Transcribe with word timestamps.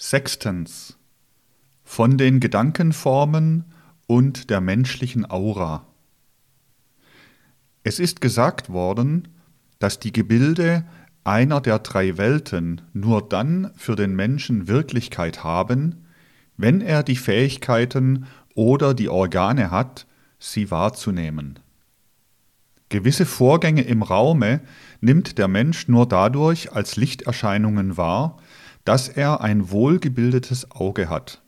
Sechstens. 0.00 0.96
Von 1.82 2.18
den 2.18 2.38
Gedankenformen 2.38 3.64
und 4.06 4.48
der 4.48 4.60
menschlichen 4.60 5.28
Aura. 5.28 5.88
Es 7.82 7.98
ist 7.98 8.20
gesagt 8.20 8.70
worden, 8.70 9.26
dass 9.80 9.98
die 9.98 10.12
Gebilde 10.12 10.84
einer 11.24 11.60
der 11.60 11.80
drei 11.80 12.16
Welten 12.16 12.82
nur 12.92 13.28
dann 13.28 13.72
für 13.74 13.96
den 13.96 14.14
Menschen 14.14 14.68
Wirklichkeit 14.68 15.42
haben, 15.42 16.06
wenn 16.56 16.80
er 16.80 17.02
die 17.02 17.16
Fähigkeiten 17.16 18.26
oder 18.54 18.94
die 18.94 19.08
Organe 19.08 19.72
hat, 19.72 20.06
sie 20.38 20.70
wahrzunehmen. 20.70 21.58
Gewisse 22.88 23.26
Vorgänge 23.26 23.82
im 23.82 24.04
Raume 24.04 24.60
nimmt 25.00 25.38
der 25.38 25.48
Mensch 25.48 25.88
nur 25.88 26.06
dadurch 26.06 26.72
als 26.72 26.94
Lichterscheinungen 26.94 27.96
wahr, 27.96 28.38
dass 28.88 29.10
er 29.10 29.42
ein 29.42 29.70
wohlgebildetes 29.70 30.70
Auge 30.70 31.10
hat. 31.10 31.42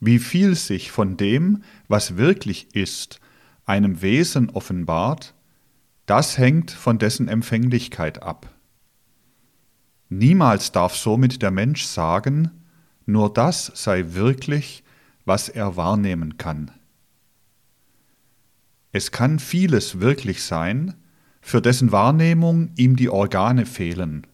Wie 0.00 0.18
viel 0.18 0.54
sich 0.54 0.90
von 0.90 1.18
dem, 1.18 1.62
was 1.86 2.16
wirklich 2.16 2.74
ist, 2.74 3.20
einem 3.66 4.00
Wesen 4.00 4.48
offenbart, 4.48 5.34
das 6.06 6.38
hängt 6.38 6.70
von 6.70 6.98
dessen 6.98 7.28
Empfänglichkeit 7.28 8.22
ab. 8.22 8.48
Niemals 10.08 10.72
darf 10.72 10.96
somit 10.96 11.42
der 11.42 11.50
Mensch 11.50 11.84
sagen, 11.84 12.52
nur 13.04 13.30
das 13.30 13.70
sei 13.74 14.14
wirklich, 14.14 14.84
was 15.26 15.50
er 15.50 15.76
wahrnehmen 15.76 16.38
kann. 16.38 16.70
Es 18.92 19.10
kann 19.10 19.38
vieles 19.38 20.00
wirklich 20.00 20.42
sein, 20.42 20.94
für 21.42 21.60
dessen 21.60 21.92
Wahrnehmung 21.92 22.70
ihm 22.76 22.96
die 22.96 23.10
Organe 23.10 23.66
fehlen. 23.66 24.26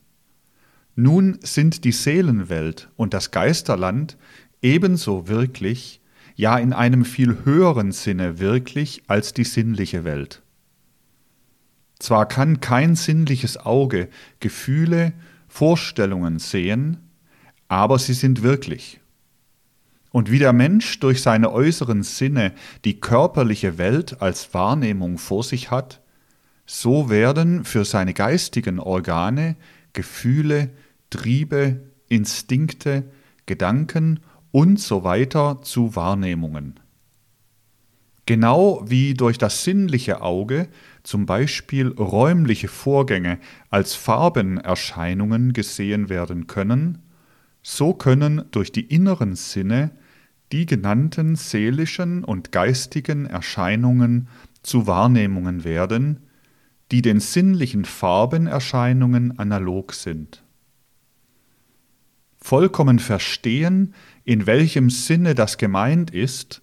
Nun 0.97 1.39
sind 1.43 1.85
die 1.85 1.93
Seelenwelt 1.93 2.89
und 2.97 3.15
das 3.15 3.31
Geisterland 3.31 4.17
ebenso 4.63 5.29
wirklich, 5.29 6.01
ja 6.37 6.57
in 6.59 6.73
einem 6.73 7.05
viel 7.05 7.45
höheren 7.45 7.93
Sinne 7.93 8.39
wirklich 8.39 9.03
als 9.09 9.33
die 9.33 9.45
sinnliche 9.45 10.05
Welt. 10.05 10.43
Zwar 11.99 12.27
kann 12.27 12.61
kein 12.61 12.97
sinnliches 12.97 13.57
Auge 13.57 14.09
Gefühle, 14.41 15.13
Vorstellungen 15.49 16.39
sehen, 16.39 16.99
aber 17.69 17.99
sie 17.99 18.15
sind 18.15 18.43
wirklich. 18.43 19.01
Und 20.11 20.31
wie 20.31 20.39
der 20.39 20.53
Mensch 20.53 21.01
durch 21.01 21.23
seine 21.23 21.51
äußeren 21.51 22.03
Sinne 22.03 22.53
die 22.85 23.01
körperliche 23.01 23.79
Welt 23.79 24.21
als 24.23 24.55
Wahrnehmung 24.55 25.19
vor 25.19 25.43
sich 25.43 25.71
hat, 25.71 26.01
so 26.67 27.11
werden 27.11 27.65
für 27.65 27.85
seine 27.85 28.15
geistigen 28.15 28.79
Organe 28.79 29.57
Gefühle, 29.93 30.71
Triebe, 31.15 31.81
Instinkte, 32.09 33.05
Gedanken 33.47 34.19
und 34.51 34.81
so 34.81 35.05
weiter 35.05 35.63
zu 35.63 35.95
Wahrnehmungen. 35.95 36.81
Genau 38.27 38.83
wie 38.85 39.15
durch 39.15 39.39
das 39.39 39.63
sinnliche 39.63 40.23
Auge 40.23 40.69
zum 41.05 41.25
Beispiel 41.25 41.89
räumliche 41.89 42.67
Vorgänge 42.67 43.39
als 43.71 43.95
Farbenerscheinungen 43.95 45.53
gesehen 45.53 46.09
werden 46.09 46.49
können, 46.49 46.99
so 47.63 47.95
können 47.95 48.43
durch 48.51 48.73
die 48.73 48.87
inneren 48.87 49.37
Sinne 49.37 49.93
die 50.51 50.67
genannten 50.67 51.37
seelischen 51.37 52.25
und 52.25 52.51
geistigen 52.51 53.27
Erscheinungen 53.27 54.27
zu 54.63 54.89
Wahrnehmungen 54.89 55.63
werden, 55.63 56.25
die 56.91 57.03
den 57.03 57.21
sinnlichen 57.21 57.85
Farbenerscheinungen 57.85 59.39
analog 59.39 59.93
sind. 59.93 60.44
Vollkommen 62.47 62.99
verstehen, 62.99 63.95
in 64.23 64.47
welchem 64.47 64.91
Sinne 64.91 65.35
das 65.35 65.57
gemeint 65.57 66.11
ist, 66.11 66.61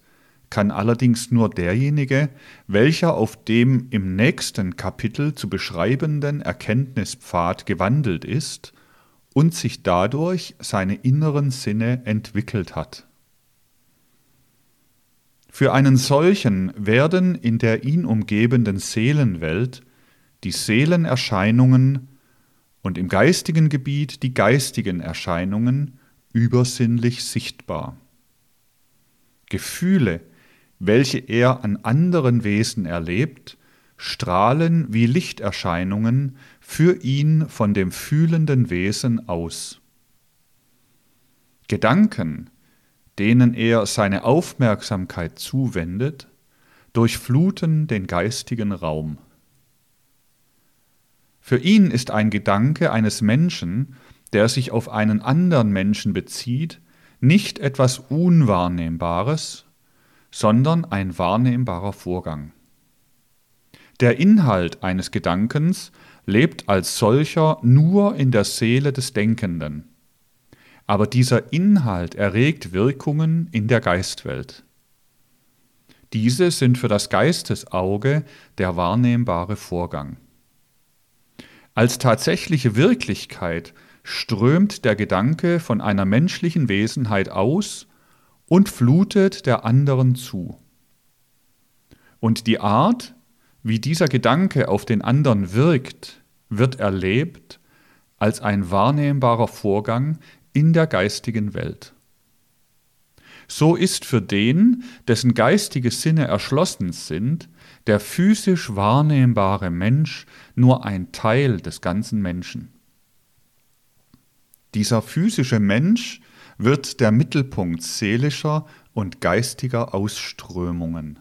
kann 0.48 0.70
allerdings 0.70 1.32
nur 1.32 1.50
derjenige, 1.50 2.28
welcher 2.68 3.14
auf 3.14 3.44
dem 3.44 3.88
im 3.90 4.14
nächsten 4.14 4.76
Kapitel 4.76 5.34
zu 5.34 5.50
beschreibenden 5.50 6.40
Erkenntnispfad 6.40 7.66
gewandelt 7.66 8.24
ist 8.24 8.72
und 9.34 9.56
sich 9.56 9.82
dadurch 9.82 10.54
seine 10.60 10.94
inneren 10.94 11.50
Sinne 11.50 12.02
entwickelt 12.04 12.76
hat. 12.76 13.08
Für 15.50 15.72
einen 15.72 15.96
solchen 15.96 16.72
werden 16.76 17.34
in 17.34 17.58
der 17.58 17.82
ihn 17.82 18.04
umgebenden 18.04 18.78
Seelenwelt 18.78 19.82
die 20.44 20.52
Seelenerscheinungen 20.52 22.11
und 22.82 22.98
im 22.98 23.08
geistigen 23.08 23.68
Gebiet 23.68 24.22
die 24.22 24.34
geistigen 24.34 25.00
Erscheinungen 25.00 25.98
übersinnlich 26.32 27.24
sichtbar. 27.24 27.96
Gefühle, 29.48 30.20
welche 30.78 31.18
er 31.18 31.64
an 31.64 31.76
anderen 31.76 32.44
Wesen 32.44 32.86
erlebt, 32.86 33.56
strahlen 33.96 34.92
wie 34.92 35.06
Lichterscheinungen 35.06 36.36
für 36.60 37.02
ihn 37.02 37.48
von 37.48 37.72
dem 37.72 37.92
fühlenden 37.92 38.68
Wesen 38.68 39.28
aus. 39.28 39.80
Gedanken, 41.68 42.50
denen 43.18 43.54
er 43.54 43.86
seine 43.86 44.24
Aufmerksamkeit 44.24 45.38
zuwendet, 45.38 46.26
durchfluten 46.92 47.86
den 47.86 48.06
geistigen 48.06 48.72
Raum. 48.72 49.18
Für 51.44 51.58
ihn 51.58 51.90
ist 51.90 52.12
ein 52.12 52.30
Gedanke 52.30 52.92
eines 52.92 53.20
Menschen, 53.20 53.96
der 54.32 54.48
sich 54.48 54.70
auf 54.70 54.88
einen 54.88 55.20
anderen 55.20 55.70
Menschen 55.72 56.12
bezieht, 56.12 56.80
nicht 57.20 57.58
etwas 57.58 57.98
Unwahrnehmbares, 57.98 59.66
sondern 60.30 60.84
ein 60.84 61.18
wahrnehmbarer 61.18 61.92
Vorgang. 61.92 62.52
Der 63.98 64.20
Inhalt 64.20 64.84
eines 64.84 65.10
Gedankens 65.10 65.90
lebt 66.26 66.68
als 66.68 66.96
solcher 66.96 67.58
nur 67.62 68.14
in 68.14 68.30
der 68.30 68.44
Seele 68.44 68.92
des 68.92 69.12
Denkenden. 69.12 69.88
Aber 70.86 71.08
dieser 71.08 71.52
Inhalt 71.52 72.14
erregt 72.14 72.72
Wirkungen 72.72 73.48
in 73.50 73.66
der 73.66 73.80
Geistwelt. 73.80 74.64
Diese 76.12 76.52
sind 76.52 76.78
für 76.78 76.88
das 76.88 77.10
Geistesauge 77.10 78.24
der 78.58 78.76
wahrnehmbare 78.76 79.56
Vorgang. 79.56 80.18
Als 81.74 81.98
tatsächliche 81.98 82.76
Wirklichkeit 82.76 83.72
strömt 84.02 84.84
der 84.84 84.94
Gedanke 84.94 85.58
von 85.58 85.80
einer 85.80 86.04
menschlichen 86.04 86.68
Wesenheit 86.68 87.30
aus 87.30 87.86
und 88.46 88.68
flutet 88.68 89.46
der 89.46 89.64
anderen 89.64 90.14
zu. 90.14 90.58
Und 92.20 92.46
die 92.46 92.60
Art, 92.60 93.14
wie 93.62 93.78
dieser 93.78 94.08
Gedanke 94.08 94.68
auf 94.68 94.84
den 94.84 95.02
anderen 95.02 95.54
wirkt, 95.54 96.22
wird 96.50 96.78
erlebt 96.78 97.58
als 98.18 98.40
ein 98.40 98.70
wahrnehmbarer 98.70 99.48
Vorgang 99.48 100.18
in 100.52 100.72
der 100.72 100.86
geistigen 100.86 101.54
Welt. 101.54 101.94
So 103.48 103.74
ist 103.76 104.04
für 104.04 104.22
den, 104.22 104.84
dessen 105.08 105.34
geistige 105.34 105.90
Sinne 105.90 106.26
erschlossen 106.26 106.92
sind, 106.92 107.48
der 107.86 108.00
physisch 108.00 108.74
wahrnehmbare 108.74 109.70
Mensch 109.70 110.26
nur 110.54 110.84
ein 110.84 111.12
Teil 111.12 111.60
des 111.60 111.80
ganzen 111.80 112.22
Menschen. 112.22 112.72
Dieser 114.74 115.02
physische 115.02 115.60
Mensch 115.60 116.20
wird 116.58 117.00
der 117.00 117.10
Mittelpunkt 117.10 117.82
seelischer 117.82 118.66
und 118.94 119.20
geistiger 119.20 119.94
Ausströmungen. 119.94 121.18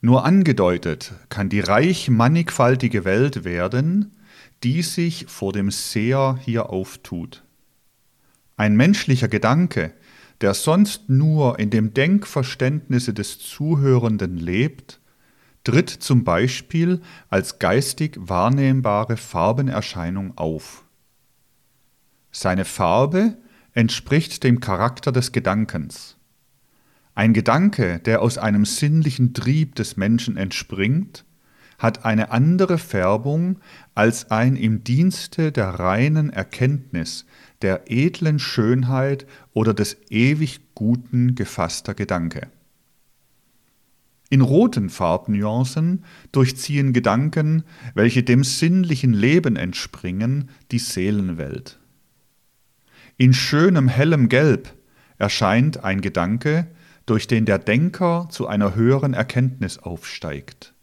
Nur 0.00 0.24
angedeutet 0.24 1.12
kann 1.28 1.48
die 1.48 1.60
reich 1.60 2.10
mannigfaltige 2.10 3.04
Welt 3.04 3.44
werden, 3.44 4.16
die 4.62 4.82
sich 4.82 5.26
vor 5.28 5.52
dem 5.52 5.70
Seher 5.70 6.38
hier 6.42 6.70
auftut. 6.70 7.42
Ein 8.56 8.76
menschlicher 8.76 9.28
Gedanke, 9.28 9.92
der 10.40 10.54
sonst 10.54 11.08
nur 11.08 11.58
in 11.58 11.70
dem 11.70 11.94
Denkverständnisse 11.94 13.14
des 13.14 13.38
Zuhörenden 13.38 14.36
lebt, 14.36 15.00
tritt 15.64 15.90
zum 15.90 16.24
Beispiel 16.24 17.00
als 17.30 17.58
geistig 17.58 18.16
wahrnehmbare 18.18 19.16
Farbenerscheinung 19.16 20.36
auf. 20.36 20.84
Seine 22.30 22.64
Farbe 22.64 23.38
entspricht 23.72 24.44
dem 24.44 24.60
Charakter 24.60 25.10
des 25.10 25.32
Gedankens. 25.32 26.16
Ein 27.14 27.32
Gedanke, 27.32 28.00
der 28.00 28.22
aus 28.22 28.38
einem 28.38 28.64
sinnlichen 28.64 29.34
Trieb 29.34 29.74
des 29.76 29.96
Menschen 29.96 30.36
entspringt, 30.36 31.24
hat 31.78 32.04
eine 32.04 32.30
andere 32.30 32.78
Färbung 32.78 33.60
als 33.94 34.30
ein 34.30 34.56
im 34.56 34.84
Dienste 34.84 35.52
der 35.52 35.68
reinen 35.68 36.30
Erkenntnis, 36.30 37.24
der 37.62 37.90
edlen 37.90 38.38
Schönheit 38.38 39.26
oder 39.52 39.74
des 39.74 39.96
ewig 40.10 40.74
Guten 40.74 41.34
gefasster 41.34 41.94
Gedanke. 41.94 42.48
In 44.30 44.40
roten 44.40 44.90
Farbnuancen 44.90 46.04
durchziehen 46.32 46.92
Gedanken, 46.92 47.64
welche 47.94 48.22
dem 48.22 48.42
sinnlichen 48.42 49.12
Leben 49.12 49.56
entspringen, 49.56 50.50
die 50.70 50.78
Seelenwelt. 50.78 51.78
In 53.16 53.32
schönem 53.32 53.88
hellem 53.88 54.28
Gelb 54.28 54.74
erscheint 55.18 55.84
ein 55.84 56.00
Gedanke, 56.00 56.66
durch 57.06 57.26
den 57.26 57.44
der 57.44 57.58
Denker 57.58 58.28
zu 58.30 58.46
einer 58.46 58.74
höheren 58.74 59.14
Erkenntnis 59.14 59.78
aufsteigt. 59.78 60.74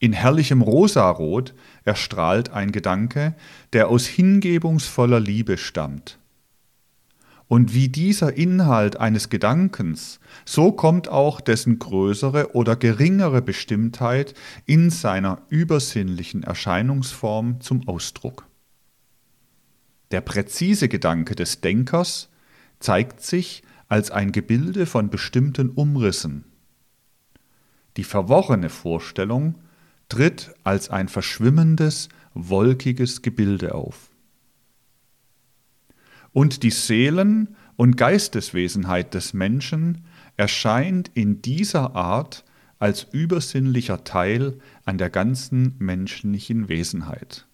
In 0.00 0.12
herrlichem 0.12 0.60
Rosarot 0.60 1.54
erstrahlt 1.84 2.50
ein 2.50 2.72
Gedanke, 2.72 3.34
der 3.72 3.88
aus 3.88 4.06
hingebungsvoller 4.06 5.20
Liebe 5.20 5.56
stammt. 5.56 6.18
Und 7.46 7.74
wie 7.74 7.88
dieser 7.88 8.36
Inhalt 8.36 8.96
eines 8.96 9.28
Gedankens, 9.28 10.18
so 10.44 10.72
kommt 10.72 11.08
auch 11.08 11.40
dessen 11.40 11.78
größere 11.78 12.54
oder 12.54 12.74
geringere 12.74 13.42
Bestimmtheit 13.42 14.34
in 14.64 14.90
seiner 14.90 15.42
übersinnlichen 15.50 16.42
Erscheinungsform 16.42 17.60
zum 17.60 17.86
Ausdruck. 17.86 18.46
Der 20.10 20.20
präzise 20.20 20.88
Gedanke 20.88 21.34
des 21.34 21.60
Denkers 21.60 22.30
zeigt 22.80 23.20
sich 23.20 23.62
als 23.88 24.10
ein 24.10 24.32
Gebilde 24.32 24.86
von 24.86 25.10
bestimmten 25.10 25.70
Umrissen. 25.70 26.44
Die 27.96 28.04
verworrene 28.04 28.70
Vorstellung 28.70 29.56
tritt 30.08 30.54
als 30.64 30.90
ein 30.90 31.08
verschwimmendes, 31.08 32.08
wolkiges 32.34 33.22
Gebilde 33.22 33.74
auf. 33.74 34.13
Und 36.34 36.64
die 36.64 36.70
Seelen- 36.70 37.54
und 37.76 37.96
Geisteswesenheit 37.96 39.14
des 39.14 39.34
Menschen 39.34 40.04
erscheint 40.36 41.10
in 41.14 41.40
dieser 41.40 41.94
Art 41.94 42.44
als 42.80 43.06
übersinnlicher 43.12 44.02
Teil 44.02 44.58
an 44.84 44.98
der 44.98 45.10
ganzen 45.10 45.76
menschlichen 45.78 46.68
Wesenheit. 46.68 47.46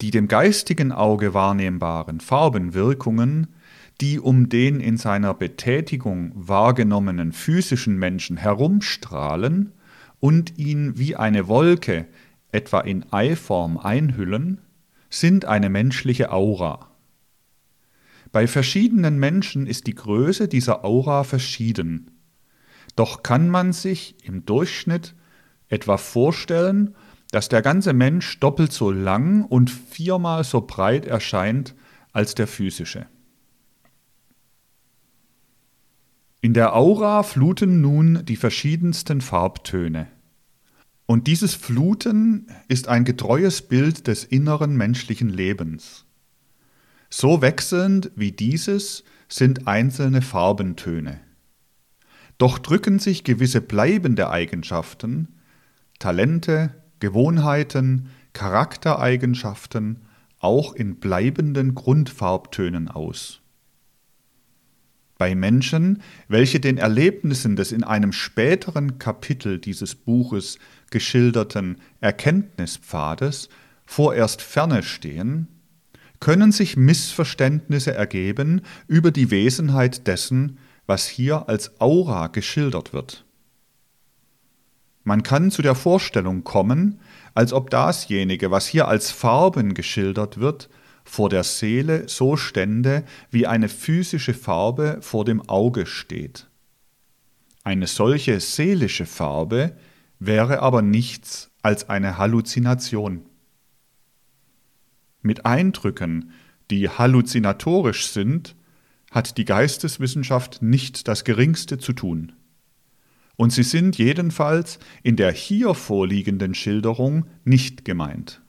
Die 0.00 0.10
dem 0.10 0.26
geistigen 0.26 0.90
Auge 0.90 1.34
wahrnehmbaren 1.34 2.18
Farbenwirkungen, 2.18 3.46
die 4.00 4.18
um 4.18 4.48
den 4.48 4.80
in 4.80 4.96
seiner 4.96 5.34
Betätigung 5.34 6.32
wahrgenommenen 6.34 7.32
physischen 7.32 7.96
Menschen 7.96 8.38
herumstrahlen 8.38 9.72
und 10.18 10.58
ihn 10.58 10.98
wie 10.98 11.14
eine 11.14 11.46
Wolke 11.46 12.06
etwa 12.50 12.80
in 12.80 13.04
Eiform 13.12 13.78
einhüllen, 13.78 14.58
sind 15.10 15.44
eine 15.44 15.68
menschliche 15.68 16.32
Aura. 16.32 16.90
Bei 18.32 18.46
verschiedenen 18.46 19.18
Menschen 19.18 19.66
ist 19.66 19.86
die 19.86 19.94
Größe 19.94 20.46
dieser 20.48 20.84
Aura 20.84 21.24
verschieden. 21.24 22.12
Doch 22.96 23.22
kann 23.22 23.50
man 23.50 23.72
sich 23.72 24.14
im 24.24 24.46
Durchschnitt 24.46 25.14
etwa 25.68 25.96
vorstellen, 25.96 26.94
dass 27.32 27.48
der 27.48 27.62
ganze 27.62 27.92
Mensch 27.92 28.38
doppelt 28.40 28.72
so 28.72 28.90
lang 28.90 29.44
und 29.44 29.70
viermal 29.70 30.44
so 30.44 30.60
breit 30.60 31.06
erscheint 31.06 31.74
als 32.12 32.34
der 32.34 32.46
physische. 32.46 33.06
In 36.40 36.54
der 36.54 36.74
Aura 36.74 37.22
fluten 37.22 37.80
nun 37.80 38.24
die 38.24 38.36
verschiedensten 38.36 39.20
Farbtöne. 39.20 40.08
Und 41.10 41.26
dieses 41.26 41.56
Fluten 41.56 42.46
ist 42.68 42.86
ein 42.86 43.04
getreues 43.04 43.62
Bild 43.62 44.06
des 44.06 44.22
inneren 44.22 44.76
menschlichen 44.76 45.28
Lebens. 45.28 46.04
So 47.08 47.42
wechselnd 47.42 48.12
wie 48.14 48.30
dieses 48.30 49.02
sind 49.28 49.66
einzelne 49.66 50.22
Farbentöne. 50.22 51.18
Doch 52.38 52.60
drücken 52.60 53.00
sich 53.00 53.24
gewisse 53.24 53.60
bleibende 53.60 54.30
Eigenschaften, 54.30 55.26
Talente, 55.98 56.76
Gewohnheiten, 57.00 58.10
Charaktereigenschaften 58.32 60.02
auch 60.38 60.74
in 60.74 61.00
bleibenden 61.00 61.74
Grundfarbtönen 61.74 62.86
aus. 62.86 63.40
Bei 65.20 65.34
Menschen, 65.34 66.00
welche 66.28 66.60
den 66.60 66.78
Erlebnissen 66.78 67.54
des 67.54 67.72
in 67.72 67.84
einem 67.84 68.10
späteren 68.10 68.98
Kapitel 68.98 69.58
dieses 69.58 69.94
Buches 69.94 70.58
geschilderten 70.90 71.80
Erkenntnispfades 72.00 73.48
vorerst 73.84 74.42
ferne 74.42 74.82
stehen, 74.82 75.48
können 76.20 76.52
sich 76.52 76.76
Missverständnisse 76.76 77.94
ergeben 77.94 78.60
über 78.86 79.10
die 79.10 79.30
Wesenheit 79.30 80.06
dessen, 80.06 80.58
was 80.86 81.08
hier 81.08 81.48
als 81.48 81.80
Aura 81.80 82.26
geschildert 82.26 82.92
wird. 82.92 83.24
Man 85.02 85.22
kann 85.22 85.50
zu 85.50 85.62
der 85.62 85.74
Vorstellung 85.74 86.44
kommen, 86.44 87.00
als 87.34 87.52
ob 87.52 87.70
dasjenige, 87.70 88.50
was 88.50 88.66
hier 88.66 88.86
als 88.86 89.10
Farben 89.10 89.74
geschildert 89.74 90.38
wird, 90.38 90.68
vor 91.04 91.28
der 91.28 91.42
Seele 91.42 92.08
so 92.08 92.36
stände, 92.36 93.04
wie 93.30 93.46
eine 93.46 93.68
physische 93.68 94.34
Farbe 94.34 94.98
vor 95.00 95.24
dem 95.24 95.48
Auge 95.48 95.86
steht. 95.86 96.48
Eine 97.64 97.86
solche 97.86 98.40
seelische 98.40 99.06
Farbe 99.06 99.76
wäre 100.20 100.60
aber 100.60 100.82
nichts 100.82 101.50
als 101.62 101.88
eine 101.88 102.18
Halluzination. 102.18 103.22
Mit 105.22 105.44
Eindrücken, 105.44 106.30
die 106.70 106.88
halluzinatorisch 106.88 108.06
sind, 108.06 108.54
hat 109.10 109.38
die 109.38 109.44
Geisteswissenschaft 109.44 110.62
nicht 110.62 111.08
das 111.08 111.24
geringste 111.24 111.78
zu 111.78 111.92
tun. 111.92 112.32
Und 113.36 113.52
sie 113.52 113.62
sind 113.62 113.98
jedenfalls 113.98 114.78
in 115.02 115.16
der 115.16 115.32
hier 115.32 115.74
vorliegenden 115.74 116.54
Schilderung 116.54 117.26
nicht 117.44 117.84
gemeint. 117.84 118.42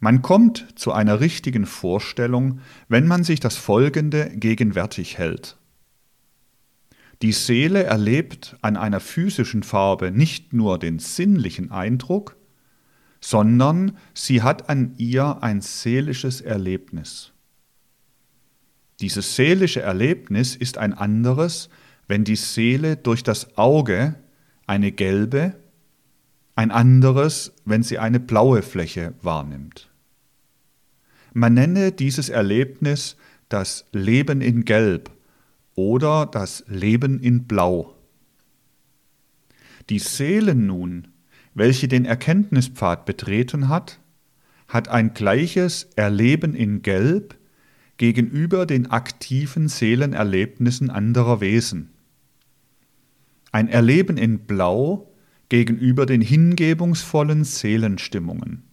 Man 0.00 0.22
kommt 0.22 0.66
zu 0.76 0.92
einer 0.92 1.20
richtigen 1.20 1.66
Vorstellung, 1.66 2.60
wenn 2.88 3.06
man 3.06 3.22
sich 3.22 3.38
das 3.38 3.56
Folgende 3.56 4.30
gegenwärtig 4.34 5.18
hält. 5.18 5.59
Die 7.22 7.32
Seele 7.32 7.84
erlebt 7.84 8.56
an 8.62 8.76
einer 8.76 9.00
physischen 9.00 9.62
Farbe 9.62 10.10
nicht 10.10 10.52
nur 10.52 10.78
den 10.78 10.98
sinnlichen 10.98 11.70
Eindruck, 11.70 12.36
sondern 13.20 13.98
sie 14.14 14.42
hat 14.42 14.70
an 14.70 14.94
ihr 14.96 15.42
ein 15.42 15.60
seelisches 15.60 16.40
Erlebnis. 16.40 17.32
Dieses 19.00 19.36
seelische 19.36 19.82
Erlebnis 19.82 20.56
ist 20.56 20.78
ein 20.78 20.94
anderes, 20.94 21.68
wenn 22.08 22.24
die 22.24 22.36
Seele 22.36 22.96
durch 22.96 23.22
das 23.22 23.56
Auge 23.58 24.14
eine 24.66 24.90
gelbe, 24.90 25.56
ein 26.54 26.70
anderes, 26.70 27.52
wenn 27.64 27.82
sie 27.82 27.98
eine 27.98 28.20
blaue 28.20 28.62
Fläche 28.62 29.14
wahrnimmt. 29.20 29.90
Man 31.32 31.54
nenne 31.54 31.92
dieses 31.92 32.28
Erlebnis 32.28 33.16
das 33.48 33.84
Leben 33.92 34.40
in 34.40 34.64
Gelb 34.64 35.10
oder 35.80 36.26
das 36.26 36.62
Leben 36.68 37.20
in 37.20 37.44
Blau. 37.44 37.96
Die 39.88 39.98
Seele 39.98 40.54
nun, 40.54 41.08
welche 41.54 41.88
den 41.88 42.04
Erkenntnispfad 42.04 43.06
betreten 43.06 43.70
hat, 43.70 43.98
hat 44.68 44.88
ein 44.88 45.14
gleiches 45.14 45.84
Erleben 45.96 46.54
in 46.54 46.82
Gelb 46.82 47.38
gegenüber 47.96 48.66
den 48.66 48.90
aktiven 48.90 49.68
Seelenerlebnissen 49.68 50.90
anderer 50.90 51.40
Wesen. 51.40 51.88
Ein 53.50 53.68
Erleben 53.68 54.18
in 54.18 54.40
Blau 54.40 55.10
gegenüber 55.48 56.04
den 56.04 56.20
hingebungsvollen 56.20 57.44
Seelenstimmungen. 57.44 58.64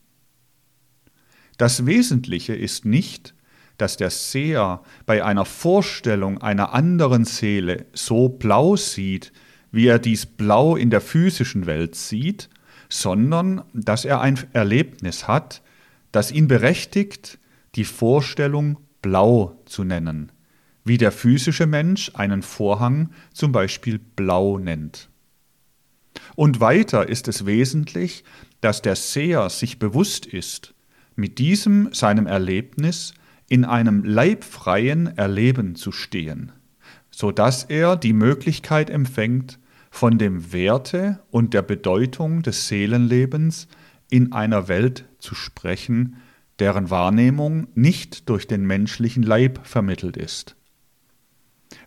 Das 1.57 1.85
Wesentliche 1.85 2.53
ist 2.53 2.83
nicht, 2.83 3.33
dass 3.77 3.97
der 3.97 4.09
Seher 4.09 4.81
bei 5.05 5.23
einer 5.23 5.45
Vorstellung 5.45 6.41
einer 6.41 6.73
anderen 6.73 7.25
Seele 7.25 7.85
so 7.93 8.29
blau 8.29 8.75
sieht, 8.75 9.31
wie 9.71 9.87
er 9.87 9.99
dies 9.99 10.25
blau 10.25 10.75
in 10.75 10.89
der 10.89 11.01
physischen 11.01 11.65
Welt 11.65 11.95
sieht, 11.95 12.49
sondern 12.89 13.63
dass 13.73 14.05
er 14.05 14.21
ein 14.21 14.39
Erlebnis 14.53 15.27
hat, 15.27 15.61
das 16.11 16.31
ihn 16.31 16.47
berechtigt, 16.47 17.37
die 17.75 17.83
Vorstellung 17.83 18.77
blau 19.01 19.61
zu 19.65 19.83
nennen, 19.83 20.31
wie 20.83 20.97
der 20.97 21.11
physische 21.11 21.67
Mensch 21.67 22.11
einen 22.15 22.41
Vorhang 22.41 23.11
zum 23.33 23.51
Beispiel 23.51 23.99
blau 23.99 24.57
nennt. 24.57 25.09
Und 26.35 26.59
weiter 26.59 27.07
ist 27.07 27.27
es 27.27 27.45
wesentlich, 27.45 28.23
dass 28.61 28.81
der 28.81 28.95
Seher 28.95 29.49
sich 29.49 29.77
bewusst 29.77 30.25
ist, 30.25 30.73
mit 31.15 31.39
diesem 31.39 31.93
seinem 31.93 32.25
Erlebnis 32.25 33.13
in 33.49 33.65
einem 33.65 34.03
leibfreien 34.03 35.17
Erleben 35.17 35.75
zu 35.75 35.91
stehen, 35.91 36.51
so 37.09 37.31
dass 37.31 37.63
er 37.63 37.95
die 37.95 38.13
Möglichkeit 38.13 38.89
empfängt, 38.89 39.59
von 39.89 40.17
dem 40.17 40.51
Werte 40.53 41.19
und 41.31 41.53
der 41.53 41.61
Bedeutung 41.61 42.43
des 42.43 42.67
Seelenlebens 42.67 43.67
in 44.09 44.31
einer 44.31 44.67
Welt 44.67 45.05
zu 45.19 45.33
sprechen, 45.33 46.17
deren 46.59 46.89
Wahrnehmung 46.89 47.67
nicht 47.75 48.29
durch 48.29 48.47
den 48.47 48.65
menschlichen 48.65 49.23
Leib 49.23 49.65
vermittelt 49.65 50.17
ist. 50.17 50.55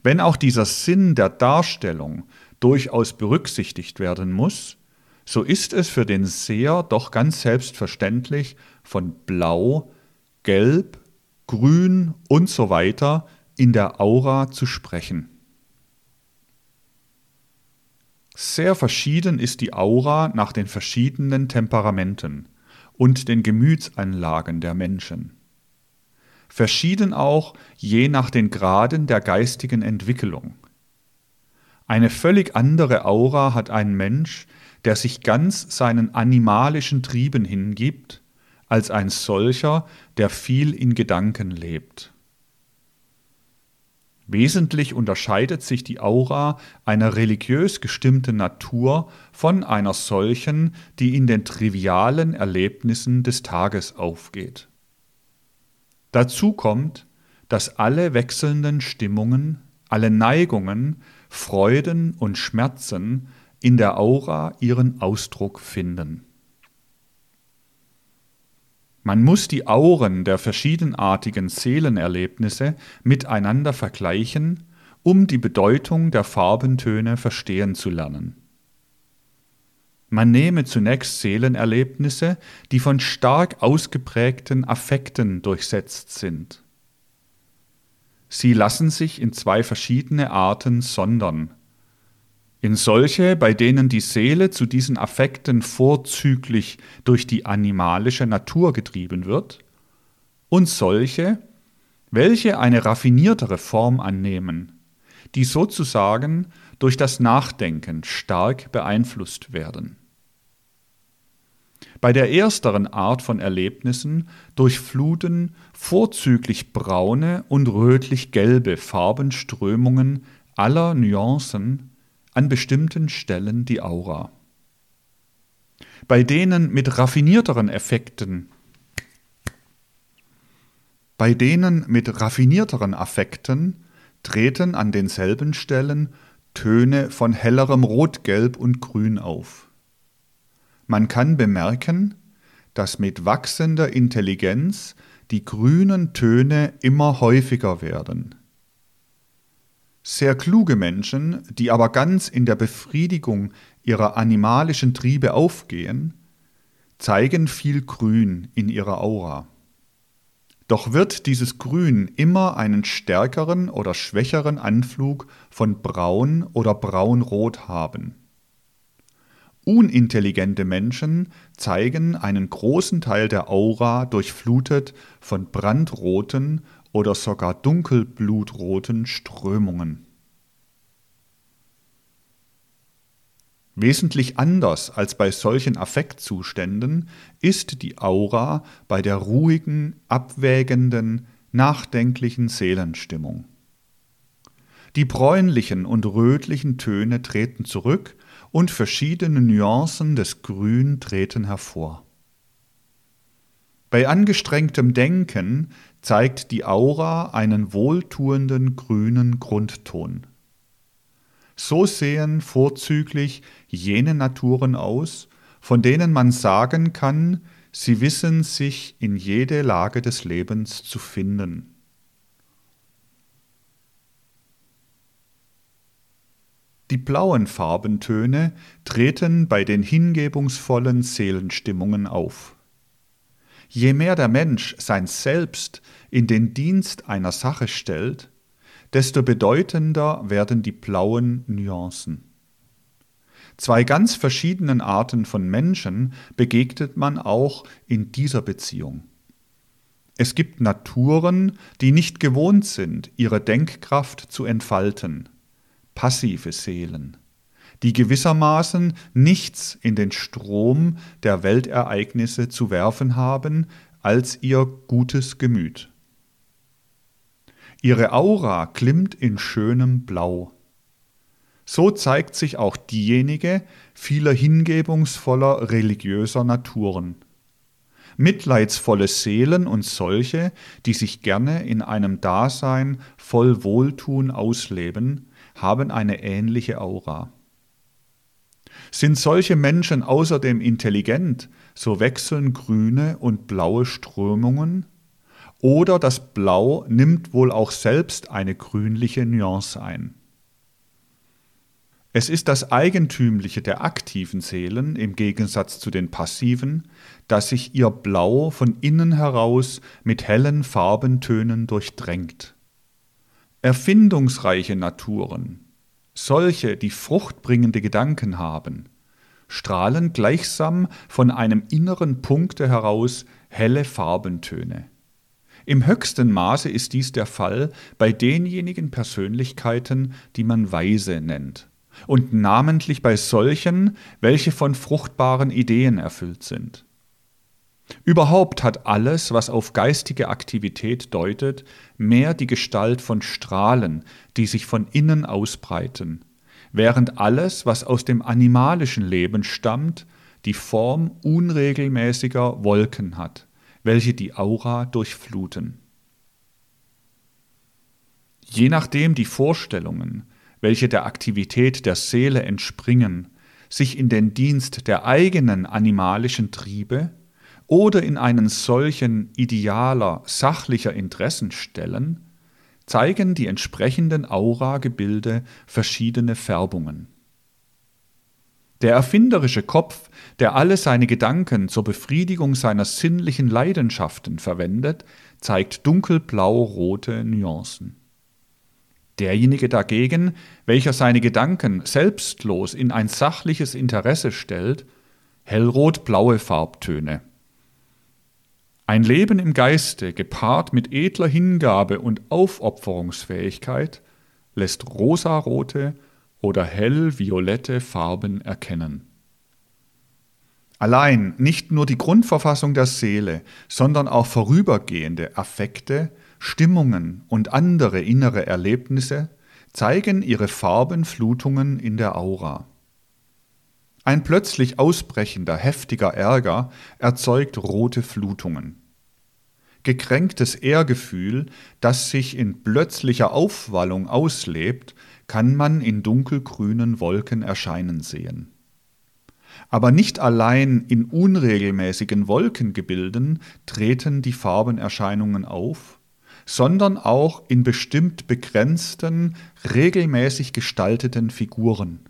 Wenn 0.02 0.20
auch 0.20 0.36
dieser 0.36 0.64
Sinn 0.64 1.14
der 1.14 1.28
Darstellung 1.28 2.24
durchaus 2.58 3.14
berücksichtigt 3.14 4.00
werden 4.00 4.32
muss, 4.32 4.76
so 5.24 5.42
ist 5.42 5.72
es 5.72 5.88
für 5.88 6.06
den 6.06 6.24
Seher 6.24 6.82
doch 6.82 7.10
ganz 7.10 7.42
selbstverständlich, 7.42 8.56
von 8.82 9.14
Blau, 9.26 9.92
Gelb, 10.42 10.98
Grün 11.50 12.14
und 12.28 12.48
so 12.48 12.70
weiter 12.70 13.26
in 13.56 13.72
der 13.72 14.00
Aura 14.00 14.52
zu 14.52 14.66
sprechen. 14.66 15.28
Sehr 18.36 18.76
verschieden 18.76 19.40
ist 19.40 19.60
die 19.60 19.72
Aura 19.72 20.30
nach 20.32 20.52
den 20.52 20.68
verschiedenen 20.68 21.48
Temperamenten 21.48 22.48
und 22.92 23.26
den 23.26 23.42
Gemütsanlagen 23.42 24.60
der 24.60 24.74
Menschen. 24.74 25.32
Verschieden 26.48 27.12
auch 27.12 27.54
je 27.76 28.06
nach 28.06 28.30
den 28.30 28.50
Graden 28.50 29.08
der 29.08 29.20
geistigen 29.20 29.82
Entwicklung. 29.82 30.54
Eine 31.88 32.10
völlig 32.10 32.54
andere 32.54 33.06
Aura 33.06 33.54
hat 33.54 33.70
ein 33.70 33.96
Mensch, 33.96 34.46
der 34.84 34.94
sich 34.94 35.22
ganz 35.22 35.76
seinen 35.76 36.14
animalischen 36.14 37.02
Trieben 37.02 37.44
hingibt, 37.44 38.22
als 38.70 38.90
ein 38.90 39.10
solcher, 39.10 39.86
der 40.16 40.30
viel 40.30 40.72
in 40.72 40.94
Gedanken 40.94 41.50
lebt. 41.50 42.14
Wesentlich 44.28 44.94
unterscheidet 44.94 45.60
sich 45.62 45.82
die 45.82 45.98
Aura 45.98 46.56
einer 46.84 47.16
religiös 47.16 47.80
gestimmten 47.80 48.36
Natur 48.36 49.10
von 49.32 49.64
einer 49.64 49.92
solchen, 49.92 50.76
die 51.00 51.16
in 51.16 51.26
den 51.26 51.44
trivialen 51.44 52.32
Erlebnissen 52.32 53.24
des 53.24 53.42
Tages 53.42 53.96
aufgeht. 53.96 54.68
Dazu 56.12 56.52
kommt, 56.52 57.08
dass 57.48 57.76
alle 57.76 58.14
wechselnden 58.14 58.80
Stimmungen, 58.80 59.62
alle 59.88 60.10
Neigungen, 60.10 61.02
Freuden 61.28 62.14
und 62.14 62.38
Schmerzen 62.38 63.26
in 63.60 63.76
der 63.76 63.98
Aura 63.98 64.54
ihren 64.60 65.00
Ausdruck 65.00 65.58
finden. 65.58 66.29
Man 69.02 69.22
muss 69.22 69.48
die 69.48 69.66
Auren 69.66 70.24
der 70.24 70.38
verschiedenartigen 70.38 71.48
Seelenerlebnisse 71.48 72.76
miteinander 73.02 73.72
vergleichen, 73.72 74.64
um 75.02 75.26
die 75.26 75.38
Bedeutung 75.38 76.10
der 76.10 76.24
Farbentöne 76.24 77.16
verstehen 77.16 77.74
zu 77.74 77.88
lernen. 77.88 78.36
Man 80.10 80.32
nehme 80.32 80.64
zunächst 80.64 81.20
Seelenerlebnisse, 81.20 82.36
die 82.72 82.80
von 82.80 82.98
stark 83.00 83.62
ausgeprägten 83.62 84.68
Affekten 84.68 85.40
durchsetzt 85.40 86.18
sind. 86.18 86.64
Sie 88.28 88.52
lassen 88.52 88.90
sich 88.90 89.20
in 89.20 89.32
zwei 89.32 89.62
verschiedene 89.62 90.30
Arten 90.30 90.82
sondern, 90.82 91.54
in 92.62 92.76
solche, 92.76 93.36
bei 93.36 93.54
denen 93.54 93.88
die 93.88 94.00
Seele 94.00 94.50
zu 94.50 94.66
diesen 94.66 94.98
Affekten 94.98 95.62
vorzüglich 95.62 96.78
durch 97.04 97.26
die 97.26 97.46
animalische 97.46 98.26
Natur 98.26 98.72
getrieben 98.72 99.24
wird, 99.24 99.60
und 100.48 100.68
solche, 100.68 101.38
welche 102.10 102.58
eine 102.58 102.84
raffiniertere 102.84 103.56
Form 103.56 104.00
annehmen, 104.00 104.72
die 105.34 105.44
sozusagen 105.44 106.48
durch 106.78 106.96
das 106.96 107.20
Nachdenken 107.20 108.02
stark 108.04 108.72
beeinflusst 108.72 109.52
werden. 109.52 109.96
Bei 112.00 112.12
der 112.12 112.32
ersteren 112.32 112.86
Art 112.86 113.22
von 113.22 113.40
Erlebnissen 113.40 114.28
durchfluten 114.56 115.54
vorzüglich 115.72 116.72
braune 116.72 117.44
und 117.48 117.68
rötlich-gelbe 117.68 118.76
Farbenströmungen 118.76 120.24
aller 120.56 120.94
Nuancen 120.94 121.89
an 122.40 122.48
bestimmten 122.48 123.10
Stellen 123.10 123.66
die 123.66 123.82
Aura. 123.82 124.32
Bei 126.08 126.22
denen 126.22 126.72
mit 126.72 126.96
raffinierteren 126.96 127.68
Effekten 127.68 128.48
bei 131.18 131.34
denen 131.34 131.84
mit 131.86 132.22
raffinierteren 132.22 132.94
Affekten 132.94 133.84
treten 134.22 134.74
an 134.74 134.90
denselben 134.90 135.52
Stellen 135.52 136.14
Töne 136.54 137.10
von 137.10 137.34
hellerem 137.34 137.84
Rotgelb 137.84 138.56
und 138.56 138.80
Grün 138.80 139.18
auf. 139.18 139.68
Man 140.86 141.08
kann 141.08 141.36
bemerken, 141.36 142.14
dass 142.72 142.98
mit 142.98 143.26
wachsender 143.26 143.92
Intelligenz 143.92 144.96
die 145.30 145.44
grünen 145.44 146.14
Töne 146.14 146.72
immer 146.80 147.20
häufiger 147.20 147.82
werden. 147.82 148.39
Sehr 150.02 150.34
kluge 150.34 150.76
Menschen, 150.76 151.42
die 151.50 151.70
aber 151.70 151.90
ganz 151.90 152.28
in 152.28 152.46
der 152.46 152.56
Befriedigung 152.56 153.52
ihrer 153.82 154.16
animalischen 154.16 154.94
Triebe 154.94 155.34
aufgehen, 155.34 156.14
zeigen 156.98 157.48
viel 157.48 157.82
Grün 157.82 158.48
in 158.54 158.68
ihrer 158.68 159.00
Aura. 159.00 159.46
Doch 160.68 160.92
wird 160.92 161.26
dieses 161.26 161.58
Grün 161.58 162.12
immer 162.16 162.56
einen 162.56 162.84
stärkeren 162.84 163.68
oder 163.68 163.92
schwächeren 163.92 164.56
Anflug 164.58 165.26
von 165.50 165.82
Braun 165.82 166.44
oder 166.52 166.74
Braunrot 166.74 167.68
haben. 167.68 168.14
Unintelligente 169.64 170.64
Menschen 170.64 171.28
zeigen 171.56 172.16
einen 172.16 172.48
großen 172.48 173.00
Teil 173.00 173.28
der 173.28 173.50
Aura 173.50 174.06
durchflutet 174.06 174.94
von 175.20 175.50
brandroten 175.50 176.62
oder 176.92 177.14
sogar 177.14 177.54
dunkelblutroten 177.54 179.06
Strömungen. 179.06 180.06
Wesentlich 183.76 184.38
anders 184.38 184.90
als 184.90 185.16
bei 185.16 185.30
solchen 185.30 185.76
Affektzuständen 185.76 187.08
ist 187.40 187.82
die 187.82 187.98
Aura 187.98 188.62
bei 188.88 189.00
der 189.00 189.16
ruhigen, 189.16 190.00
abwägenden, 190.08 191.26
nachdenklichen 191.52 192.48
Seelenstimmung. 192.48 193.46
Die 194.96 195.04
bräunlichen 195.04 195.86
und 195.86 196.04
rötlichen 196.04 196.76
Töne 196.76 197.22
treten 197.22 197.64
zurück 197.64 198.16
und 198.50 198.70
verschiedene 198.70 199.40
Nuancen 199.40 200.16
des 200.16 200.42
Grün 200.42 200.98
treten 200.98 201.44
hervor. 201.44 202.04
Bei 203.90 204.06
angestrengtem 204.06 204.94
Denken 204.94 205.70
zeigt 206.00 206.52
die 206.52 206.64
Aura 206.64 207.30
einen 207.30 207.72
wohltuenden 207.72 208.76
grünen 208.76 209.40
Grundton. 209.40 210.28
So 211.56 211.86
sehen 211.86 212.40
vorzüglich 212.40 213.42
jene 213.66 214.14
Naturen 214.14 214.76
aus, 214.76 215.28
von 215.60 215.82
denen 215.82 216.12
man 216.12 216.30
sagen 216.30 216.92
kann, 216.92 217.40
sie 217.72 218.00
wissen 218.00 218.44
sich 218.44 218.94
in 219.00 219.16
jede 219.16 219.62
Lage 219.62 220.00
des 220.00 220.24
Lebens 220.24 220.84
zu 220.84 221.00
finden. 221.00 221.74
Die 226.90 226.96
blauen 226.96 227.46
Farbentöne 227.46 228.52
treten 228.84 229.48
bei 229.48 229.64
den 229.64 229.82
hingebungsvollen 229.82 231.02
Seelenstimmungen 231.02 232.06
auf. 232.06 232.56
Je 233.72 233.92
mehr 233.92 234.16
der 234.16 234.26
Mensch 234.26 234.74
sein 234.78 235.06
Selbst 235.06 235.80
in 236.10 236.26
den 236.26 236.54
Dienst 236.54 237.08
einer 237.08 237.30
Sache 237.30 237.68
stellt, 237.68 238.28
desto 238.92 239.22
bedeutender 239.22 240.28
werden 240.28 240.62
die 240.62 240.72
blauen 240.72 241.44
Nuancen. 241.46 242.24
Zwei 243.56 243.84
ganz 243.84 244.16
verschiedenen 244.16 244.80
Arten 244.80 245.24
von 245.24 245.48
Menschen 245.48 246.14
begegnet 246.34 246.96
man 246.96 247.16
auch 247.16 247.62
in 247.86 248.10
dieser 248.10 248.42
Beziehung. 248.42 249.04
Es 250.18 250.34
gibt 250.34 250.60
Naturen, 250.60 251.56
die 251.80 251.92
nicht 251.92 252.18
gewohnt 252.18 252.66
sind, 252.66 253.12
ihre 253.16 253.40
Denkkraft 253.40 254.32
zu 254.32 254.46
entfalten, 254.46 255.28
passive 255.94 256.50
Seelen 256.50 257.19
die 257.82 257.92
gewissermaßen 257.92 258.94
nichts 259.14 259.78
in 259.80 259.94
den 259.94 260.12
Strom 260.12 260.98
der 261.22 261.42
Weltereignisse 261.42 262.48
zu 262.48 262.70
werfen 262.70 263.16
haben 263.16 263.66
als 264.02 264.38
ihr 264.42 264.66
gutes 264.86 265.38
Gemüt. 265.38 265.90
Ihre 267.82 268.12
Aura 268.12 268.66
klimmt 268.66 269.14
in 269.14 269.38
schönem 269.38 270.04
Blau. 270.04 270.52
So 271.64 271.90
zeigt 271.90 272.34
sich 272.34 272.58
auch 272.58 272.76
diejenige 272.76 273.62
vieler 273.94 274.32
hingebungsvoller 274.32 275.70
religiöser 275.70 276.44
Naturen. 276.44 277.14
Mitleidsvolle 278.16 279.08
Seelen 279.08 279.66
und 279.66 279.84
solche, 279.84 280.52
die 280.84 280.92
sich 280.92 281.22
gerne 281.22 281.62
in 281.62 281.80
einem 281.80 282.20
Dasein 282.20 283.00
voll 283.16 283.64
Wohltun 283.64 284.30
ausleben, 284.30 285.30
haben 285.54 285.90
eine 285.90 286.22
ähnliche 286.22 286.80
Aura. 286.80 287.32
Sind 288.90 289.18
solche 289.18 289.56
Menschen 289.56 290.02
außerdem 290.02 290.60
intelligent, 290.60 291.48
so 291.74 292.00
wechseln 292.00 292.52
grüne 292.52 293.18
und 293.18 293.46
blaue 293.46 293.86
Strömungen, 293.86 294.86
oder 295.60 295.98
das 295.98 296.32
Blau 296.32 296.86
nimmt 296.88 297.32
wohl 297.32 297.52
auch 297.52 297.70
selbst 297.70 298.30
eine 298.30 298.54
grünliche 298.54 299.26
Nuance 299.26 299.80
ein. 299.80 300.14
Es 302.12 302.28
ist 302.28 302.48
das 302.48 302.72
Eigentümliche 302.72 303.62
der 303.62 303.84
aktiven 303.84 304.40
Seelen 304.40 304.96
im 304.96 305.14
Gegensatz 305.14 305.78
zu 305.78 305.92
den 305.92 306.10
passiven, 306.10 306.88
dass 307.28 307.50
sich 307.50 307.74
ihr 307.74 307.90
Blau 307.90 308.50
von 308.50 308.78
innen 308.80 309.12
heraus 309.12 309.80
mit 310.02 310.26
hellen 310.26 310.64
Farbentönen 310.64 311.68
durchdrängt. 311.68 312.56
Erfindungsreiche 313.62 314.74
Naturen, 314.74 315.69
solche, 316.14 316.76
die 316.76 316.90
fruchtbringende 316.90 317.80
Gedanken 317.80 318.38
haben, 318.38 318.88
strahlen 319.48 320.12
gleichsam 320.12 320.88
von 321.08 321.30
einem 321.30 321.64
inneren 321.70 322.22
Punkte 322.22 322.68
heraus 322.68 323.24
helle 323.48 323.84
Farbentöne. 323.84 324.88
Im 325.66 325.86
höchsten 325.86 326.32
Maße 326.32 326.68
ist 326.68 326.92
dies 326.92 327.12
der 327.12 327.26
Fall 327.26 327.70
bei 327.98 328.12
denjenigen 328.12 328.90
Persönlichkeiten, 328.90 330.14
die 330.36 330.44
man 330.44 330.72
Weise 330.72 331.20
nennt, 331.20 331.68
und 332.06 332.32
namentlich 332.32 333.02
bei 333.02 333.16
solchen, 333.16 333.96
welche 334.20 334.52
von 334.52 334.74
fruchtbaren 334.74 335.50
Ideen 335.50 335.98
erfüllt 335.98 336.42
sind. 336.42 336.86
Überhaupt 338.04 338.62
hat 338.62 338.86
alles, 338.86 339.32
was 339.32 339.50
auf 339.50 339.72
geistige 339.72 340.28
Aktivität 340.28 341.12
deutet, 341.14 341.64
mehr 341.96 342.34
die 342.34 342.46
Gestalt 342.46 343.00
von 343.00 343.22
Strahlen, 343.22 344.04
die 344.36 344.46
sich 344.46 344.66
von 344.66 344.86
innen 344.92 345.24
ausbreiten, 345.24 346.24
während 346.72 347.18
alles, 347.18 347.66
was 347.66 347.84
aus 347.84 348.04
dem 348.04 348.22
animalischen 348.22 349.04
Leben 349.04 349.44
stammt, 349.44 350.06
die 350.44 350.54
Form 350.54 351.12
unregelmäßiger 351.22 352.64
Wolken 352.64 353.16
hat, 353.16 353.46
welche 353.82 354.14
die 354.14 354.34
Aura 354.34 354.86
durchfluten. 354.86 355.78
Je 358.48 358.68
nachdem 358.68 359.14
die 359.14 359.24
Vorstellungen, 359.24 360.24
welche 360.60 360.88
der 360.88 361.06
Aktivität 361.06 361.86
der 361.86 361.94
Seele 361.94 362.42
entspringen, 362.42 363.28
sich 363.68 363.96
in 363.96 364.08
den 364.08 364.34
Dienst 364.34 364.88
der 364.88 365.04
eigenen 365.04 365.66
animalischen 365.66 366.50
Triebe 366.50 367.10
oder 367.70 368.02
in 368.02 368.18
einen 368.18 368.48
solchen 368.48 369.30
idealer, 369.36 370.22
sachlicher 370.26 370.92
Interessen 370.92 371.52
stellen, 371.52 372.18
zeigen 372.84 373.36
die 373.36 373.46
entsprechenden 373.46 374.28
Aura-Gebilde 374.28 375.44
verschiedene 375.68 376.34
Färbungen. 376.34 377.06
Der 378.80 378.92
erfinderische 378.94 379.62
Kopf, 379.62 380.10
der 380.40 380.56
alle 380.56 380.76
seine 380.76 381.06
Gedanken 381.06 381.68
zur 381.68 381.84
Befriedigung 381.84 382.56
seiner 382.56 382.84
sinnlichen 382.84 383.46
Leidenschaften 383.46 384.40
verwendet, 384.40 385.04
zeigt 385.40 385.86
dunkelblau-rote 385.86 387.22
Nuancen. 387.22 387.94
Derjenige 389.20 389.68
dagegen, 389.68 390.34
welcher 390.66 390.92
seine 390.92 391.20
Gedanken 391.20 391.82
selbstlos 391.84 392.74
in 392.74 392.90
ein 392.90 393.06
sachliches 393.06 393.76
Interesse 393.76 394.32
stellt, 394.32 394.86
hellrot-blaue 395.44 396.40
Farbtöne. 396.40 397.20
Ein 398.90 399.04
Leben 399.04 399.38
im 399.38 399.54
Geiste, 399.54 400.12
gepaart 400.12 400.72
mit 400.72 400.92
edler 400.92 401.28
Hingabe 401.28 402.00
und 402.00 402.22
Aufopferungsfähigkeit, 402.28 404.02
lässt 404.56 404.84
rosarote 404.84 405.94
oder 406.40 406.64
hellviolette 406.64 407.80
Farben 407.80 408.40
erkennen. 408.40 409.06
Allein 410.80 411.34
nicht 411.38 411.70
nur 411.70 411.86
die 411.86 411.98
Grundverfassung 411.98 412.74
der 412.74 412.86
Seele, 412.86 413.42
sondern 413.68 414.08
auch 414.08 414.26
vorübergehende 414.26 415.38
Affekte, 415.38 416.10
Stimmungen 416.40 417.22
und 417.28 417.52
andere 417.52 418.00
innere 418.00 418.48
Erlebnisse 418.48 419.30
zeigen 419.72 420.20
ihre 420.20 420.48
Farbenflutungen 420.48 421.78
in 421.78 421.96
der 421.96 422.16
Aura. 422.16 422.66
Ein 424.02 424.24
plötzlich 424.24 424.80
ausbrechender, 424.80 425.56
heftiger 425.56 426.12
Ärger 426.14 426.72
erzeugt 426.98 427.56
rote 427.56 428.02
Flutungen 428.02 428.79
gekränktes 429.82 430.54
Ehrgefühl, 430.54 431.46
das 431.80 432.10
sich 432.10 432.36
in 432.36 432.62
plötzlicher 432.62 433.32
Aufwallung 433.32 434.08
auslebt, 434.08 434.94
kann 435.26 435.56
man 435.56 435.80
in 435.80 436.02
dunkelgrünen 436.02 437.00
Wolken 437.00 437.42
erscheinen 437.42 438.00
sehen. 438.00 438.52
Aber 439.68 439.92
nicht 439.92 440.18
allein 440.18 440.84
in 440.88 441.04
unregelmäßigen 441.04 442.28
Wolkengebilden 442.28 443.40
treten 443.66 444.22
die 444.22 444.32
Farbenerscheinungen 444.32 445.44
auf, 445.44 445.98
sondern 446.46 446.96
auch 446.96 447.42
in 447.48 447.62
bestimmt 447.62 448.26
begrenzten, 448.26 449.36
regelmäßig 449.74 450.52
gestalteten 450.52 451.30
Figuren. 451.30 452.00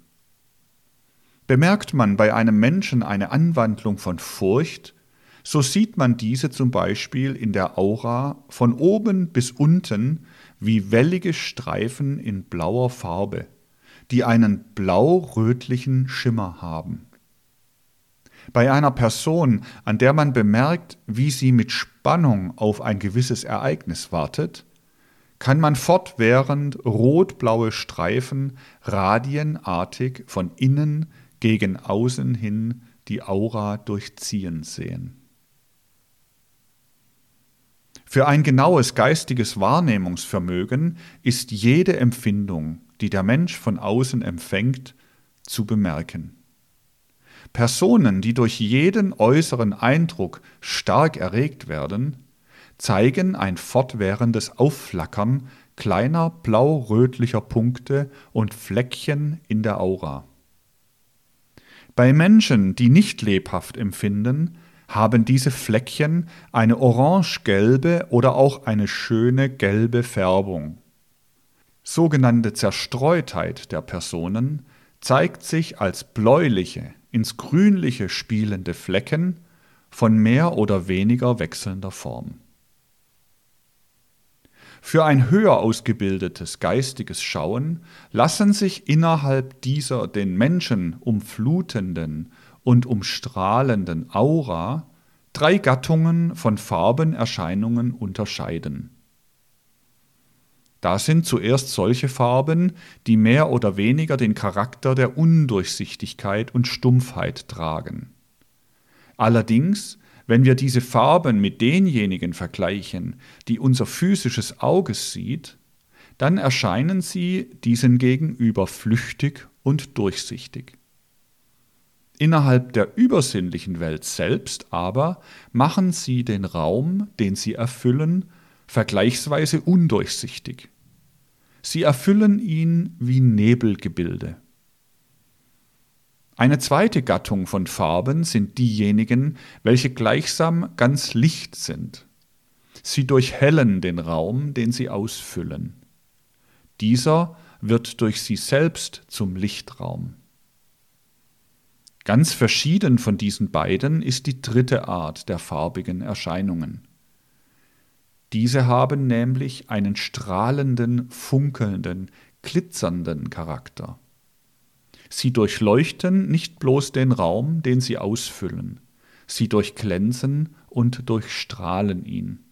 Bemerkt 1.46 1.94
man 1.94 2.16
bei 2.16 2.33
einem 2.33 2.59
Menschen 2.59 3.02
eine 3.02 3.33
Anwandlung 3.33 3.98
von 3.98 4.18
Furcht, 4.18 4.94
so 5.50 5.62
sieht 5.62 5.96
man 5.96 6.16
diese 6.16 6.50
zum 6.50 6.70
Beispiel 6.70 7.34
in 7.34 7.52
der 7.52 7.76
Aura 7.76 8.36
von 8.50 8.72
oben 8.72 9.30
bis 9.30 9.50
unten 9.50 10.26
wie 10.60 10.92
wellige 10.92 11.32
Streifen 11.32 12.20
in 12.20 12.44
blauer 12.44 12.88
Farbe, 12.88 13.48
die 14.12 14.22
einen 14.22 14.62
blau-rötlichen 14.76 16.08
Schimmer 16.08 16.62
haben. 16.62 17.06
Bei 18.52 18.70
einer 18.70 18.92
Person, 18.92 19.62
an 19.84 19.98
der 19.98 20.12
man 20.12 20.32
bemerkt, 20.32 20.98
wie 21.08 21.32
sie 21.32 21.50
mit 21.50 21.72
Spannung 21.72 22.56
auf 22.56 22.80
ein 22.80 23.00
gewisses 23.00 23.42
Ereignis 23.42 24.12
wartet, 24.12 24.64
kann 25.40 25.58
man 25.58 25.74
fortwährend 25.74 26.84
rot-blaue 26.84 27.72
Streifen 27.72 28.56
radienartig 28.82 30.22
von 30.28 30.52
innen 30.54 31.06
gegen 31.40 31.76
außen 31.76 32.36
hin 32.36 32.82
die 33.08 33.24
Aura 33.24 33.78
durchziehen 33.78 34.62
sehen. 34.62 35.19
Für 38.12 38.27
ein 38.27 38.42
genaues 38.42 38.96
geistiges 38.96 39.61
Wahrnehmungsvermögen 39.61 40.96
ist 41.23 41.53
jede 41.53 41.96
Empfindung, 41.96 42.81
die 43.01 43.09
der 43.09 43.23
Mensch 43.23 43.57
von 43.57 43.79
außen 43.79 44.20
empfängt, 44.20 44.96
zu 45.44 45.64
bemerken. 45.64 46.35
Personen, 47.53 48.20
die 48.20 48.35
durch 48.35 48.59
jeden 48.59 49.12
äußeren 49.12 49.73
Eindruck 49.73 50.40
stark 50.61 51.18
erregt 51.18 51.68
werden, 51.68 52.16
zeigen 52.79 53.37
ein 53.37 53.57
fortwährendes 53.57 54.59
Aufflackern 54.59 55.46
kleiner 55.77 56.31
blau-rötlicher 56.31 57.40
Punkte 57.40 58.11
und 58.33 58.55
Fleckchen 58.55 59.40
in 59.46 59.62
der 59.62 59.81
Aura. 59.81 60.27
Bei 61.94 62.12
Menschen, 62.12 62.75
die 62.75 62.88
nicht 62.88 63.23
lebhaft 63.23 63.77
empfinden, 63.77 64.57
haben 64.90 65.24
diese 65.24 65.53
Fleckchen 65.53 66.29
eine 66.50 66.76
orange-gelbe 66.79 68.09
oder 68.11 68.35
auch 68.35 68.66
eine 68.66 68.88
schöne 68.88 69.48
gelbe 69.48 70.03
Färbung. 70.03 70.79
Sogenannte 71.85 72.53
Zerstreutheit 72.53 73.70
der 73.72 73.83
Personen 73.83 74.66
zeigt 75.00 75.44
sich 75.44 75.81
als 75.81 76.05
bläuliche, 76.05 76.92
ins 77.12 77.37
Grünliche 77.37 78.09
spielende 78.09 78.74
Flecken 78.74 79.38
von 79.90 80.16
mehr 80.18 80.59
oder 80.59 80.88
weniger 80.88 81.38
wechselnder 81.38 81.92
Form. 81.92 82.40
Für 84.83 85.05
ein 85.05 85.31
höher 85.31 85.59
ausgebildetes 85.59 86.59
geistiges 86.59 87.22
Schauen 87.22 87.81
lassen 88.12 88.53
sich 88.53 88.88
innerhalb 88.88 89.61
dieser 89.62 90.09
den 90.09 90.37
Menschen 90.37 90.96
umflutenden 91.00 92.33
und 92.62 92.87
umstrahlenden 92.87 94.07
Aura 94.11 94.90
drei 95.33 95.59
Gattungen 95.59 96.35
von 96.35 96.59
Farbenerscheinungen 96.59 97.92
unterscheiden. 97.92 98.90
Da 100.81 100.99
sind 100.99 101.27
zuerst 101.27 101.68
solche 101.68 102.09
Farben, 102.09 102.73
die 103.07 103.16
mehr 103.16 103.51
oder 103.51 103.77
weniger 103.77 104.16
den 104.16 104.35
Charakter 104.35 104.94
der 104.94 105.18
Undurchsichtigkeit 105.18 106.55
und 106.55 106.66
Stumpfheit 106.66 107.49
tragen. 107.49 108.11
Allerdings, 109.18 109.99
wenn 110.27 110.44
wir 110.44 110.55
diese 110.55 110.81
Farben 110.81 111.40
mit 111.40 111.61
denjenigen 111.61 112.33
vergleichen, 112.33 113.16
die 113.49 113.59
unser 113.59 113.85
physisches 113.85 114.61
Auge 114.61 114.94
sieht, 114.94 115.59
dann 116.16 116.38
erscheinen 116.38 117.03
sie 117.03 117.51
diesen 117.64 117.99
gegenüber 117.99 118.66
flüchtig 118.66 119.49
und 119.62 119.99
durchsichtig. 119.99 120.79
Innerhalb 122.20 122.74
der 122.74 122.98
übersinnlichen 122.98 123.80
Welt 123.80 124.04
selbst 124.04 124.66
aber 124.74 125.22
machen 125.52 125.90
sie 125.90 126.22
den 126.22 126.44
Raum, 126.44 127.09
den 127.18 127.35
sie 127.35 127.54
erfüllen, 127.54 128.26
vergleichsweise 128.66 129.62
undurchsichtig. 129.62 130.68
Sie 131.62 131.83
erfüllen 131.83 132.38
ihn 132.38 132.94
wie 132.98 133.20
Nebelgebilde. 133.20 134.37
Eine 136.37 136.59
zweite 136.59 137.00
Gattung 137.00 137.46
von 137.46 137.66
Farben 137.66 138.24
sind 138.24 138.59
diejenigen, 138.59 139.38
welche 139.62 139.88
gleichsam 139.88 140.74
ganz 140.76 141.14
licht 141.14 141.54
sind. 141.56 142.06
Sie 142.83 143.06
durchhellen 143.06 143.80
den 143.80 143.98
Raum, 143.98 144.52
den 144.52 144.72
sie 144.72 144.90
ausfüllen. 144.90 145.87
Dieser 146.83 147.38
wird 147.62 148.02
durch 148.02 148.20
sie 148.20 148.37
selbst 148.37 149.04
zum 149.09 149.37
Lichtraum. 149.37 150.16
Ganz 152.04 152.32
verschieden 152.32 152.98
von 152.98 153.18
diesen 153.18 153.50
beiden 153.50 154.02
ist 154.02 154.26
die 154.26 154.40
dritte 154.40 154.88
Art 154.88 155.28
der 155.28 155.38
farbigen 155.38 156.00
Erscheinungen. 156.00 156.88
Diese 158.32 158.66
haben 158.66 159.06
nämlich 159.06 159.70
einen 159.70 159.96
strahlenden, 159.96 161.10
funkelnden, 161.10 162.10
glitzernden 162.42 163.28
Charakter. 163.28 163.98
Sie 165.10 165.32
durchleuchten 165.32 166.28
nicht 166.28 166.60
bloß 166.60 166.92
den 166.92 167.10
Raum, 167.12 167.62
den 167.62 167.80
sie 167.80 167.98
ausfüllen, 167.98 168.80
sie 169.26 169.48
durchglänzen 169.48 170.50
und 170.68 171.08
durchstrahlen 171.10 172.04
ihn. 172.06 172.44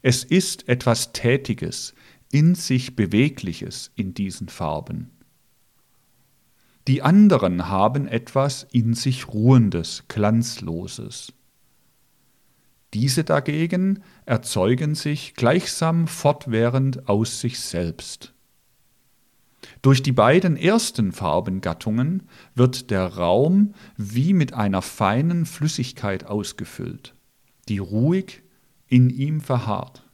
Es 0.00 0.24
ist 0.24 0.68
etwas 0.68 1.12
Tätiges, 1.12 1.94
in 2.30 2.54
sich 2.54 2.96
Bewegliches 2.96 3.90
in 3.94 4.14
diesen 4.14 4.48
Farben. 4.48 5.10
Die 6.88 7.02
anderen 7.02 7.68
haben 7.68 8.08
etwas 8.08 8.66
in 8.72 8.94
sich 8.94 9.28
Ruhendes, 9.28 10.04
Glanzloses. 10.08 11.32
Diese 12.92 13.24
dagegen 13.24 14.02
erzeugen 14.26 14.94
sich 14.94 15.34
gleichsam 15.34 16.06
fortwährend 16.08 17.08
aus 17.08 17.40
sich 17.40 17.60
selbst. 17.60 18.34
Durch 19.80 20.02
die 20.02 20.12
beiden 20.12 20.56
ersten 20.56 21.12
Farbengattungen 21.12 22.24
wird 22.54 22.90
der 22.90 23.06
Raum 23.06 23.74
wie 23.96 24.32
mit 24.32 24.52
einer 24.52 24.82
feinen 24.82 25.46
Flüssigkeit 25.46 26.24
ausgefüllt, 26.24 27.14
die 27.68 27.78
ruhig 27.78 28.42
in 28.88 29.08
ihm 29.08 29.40
verharrt. 29.40 30.04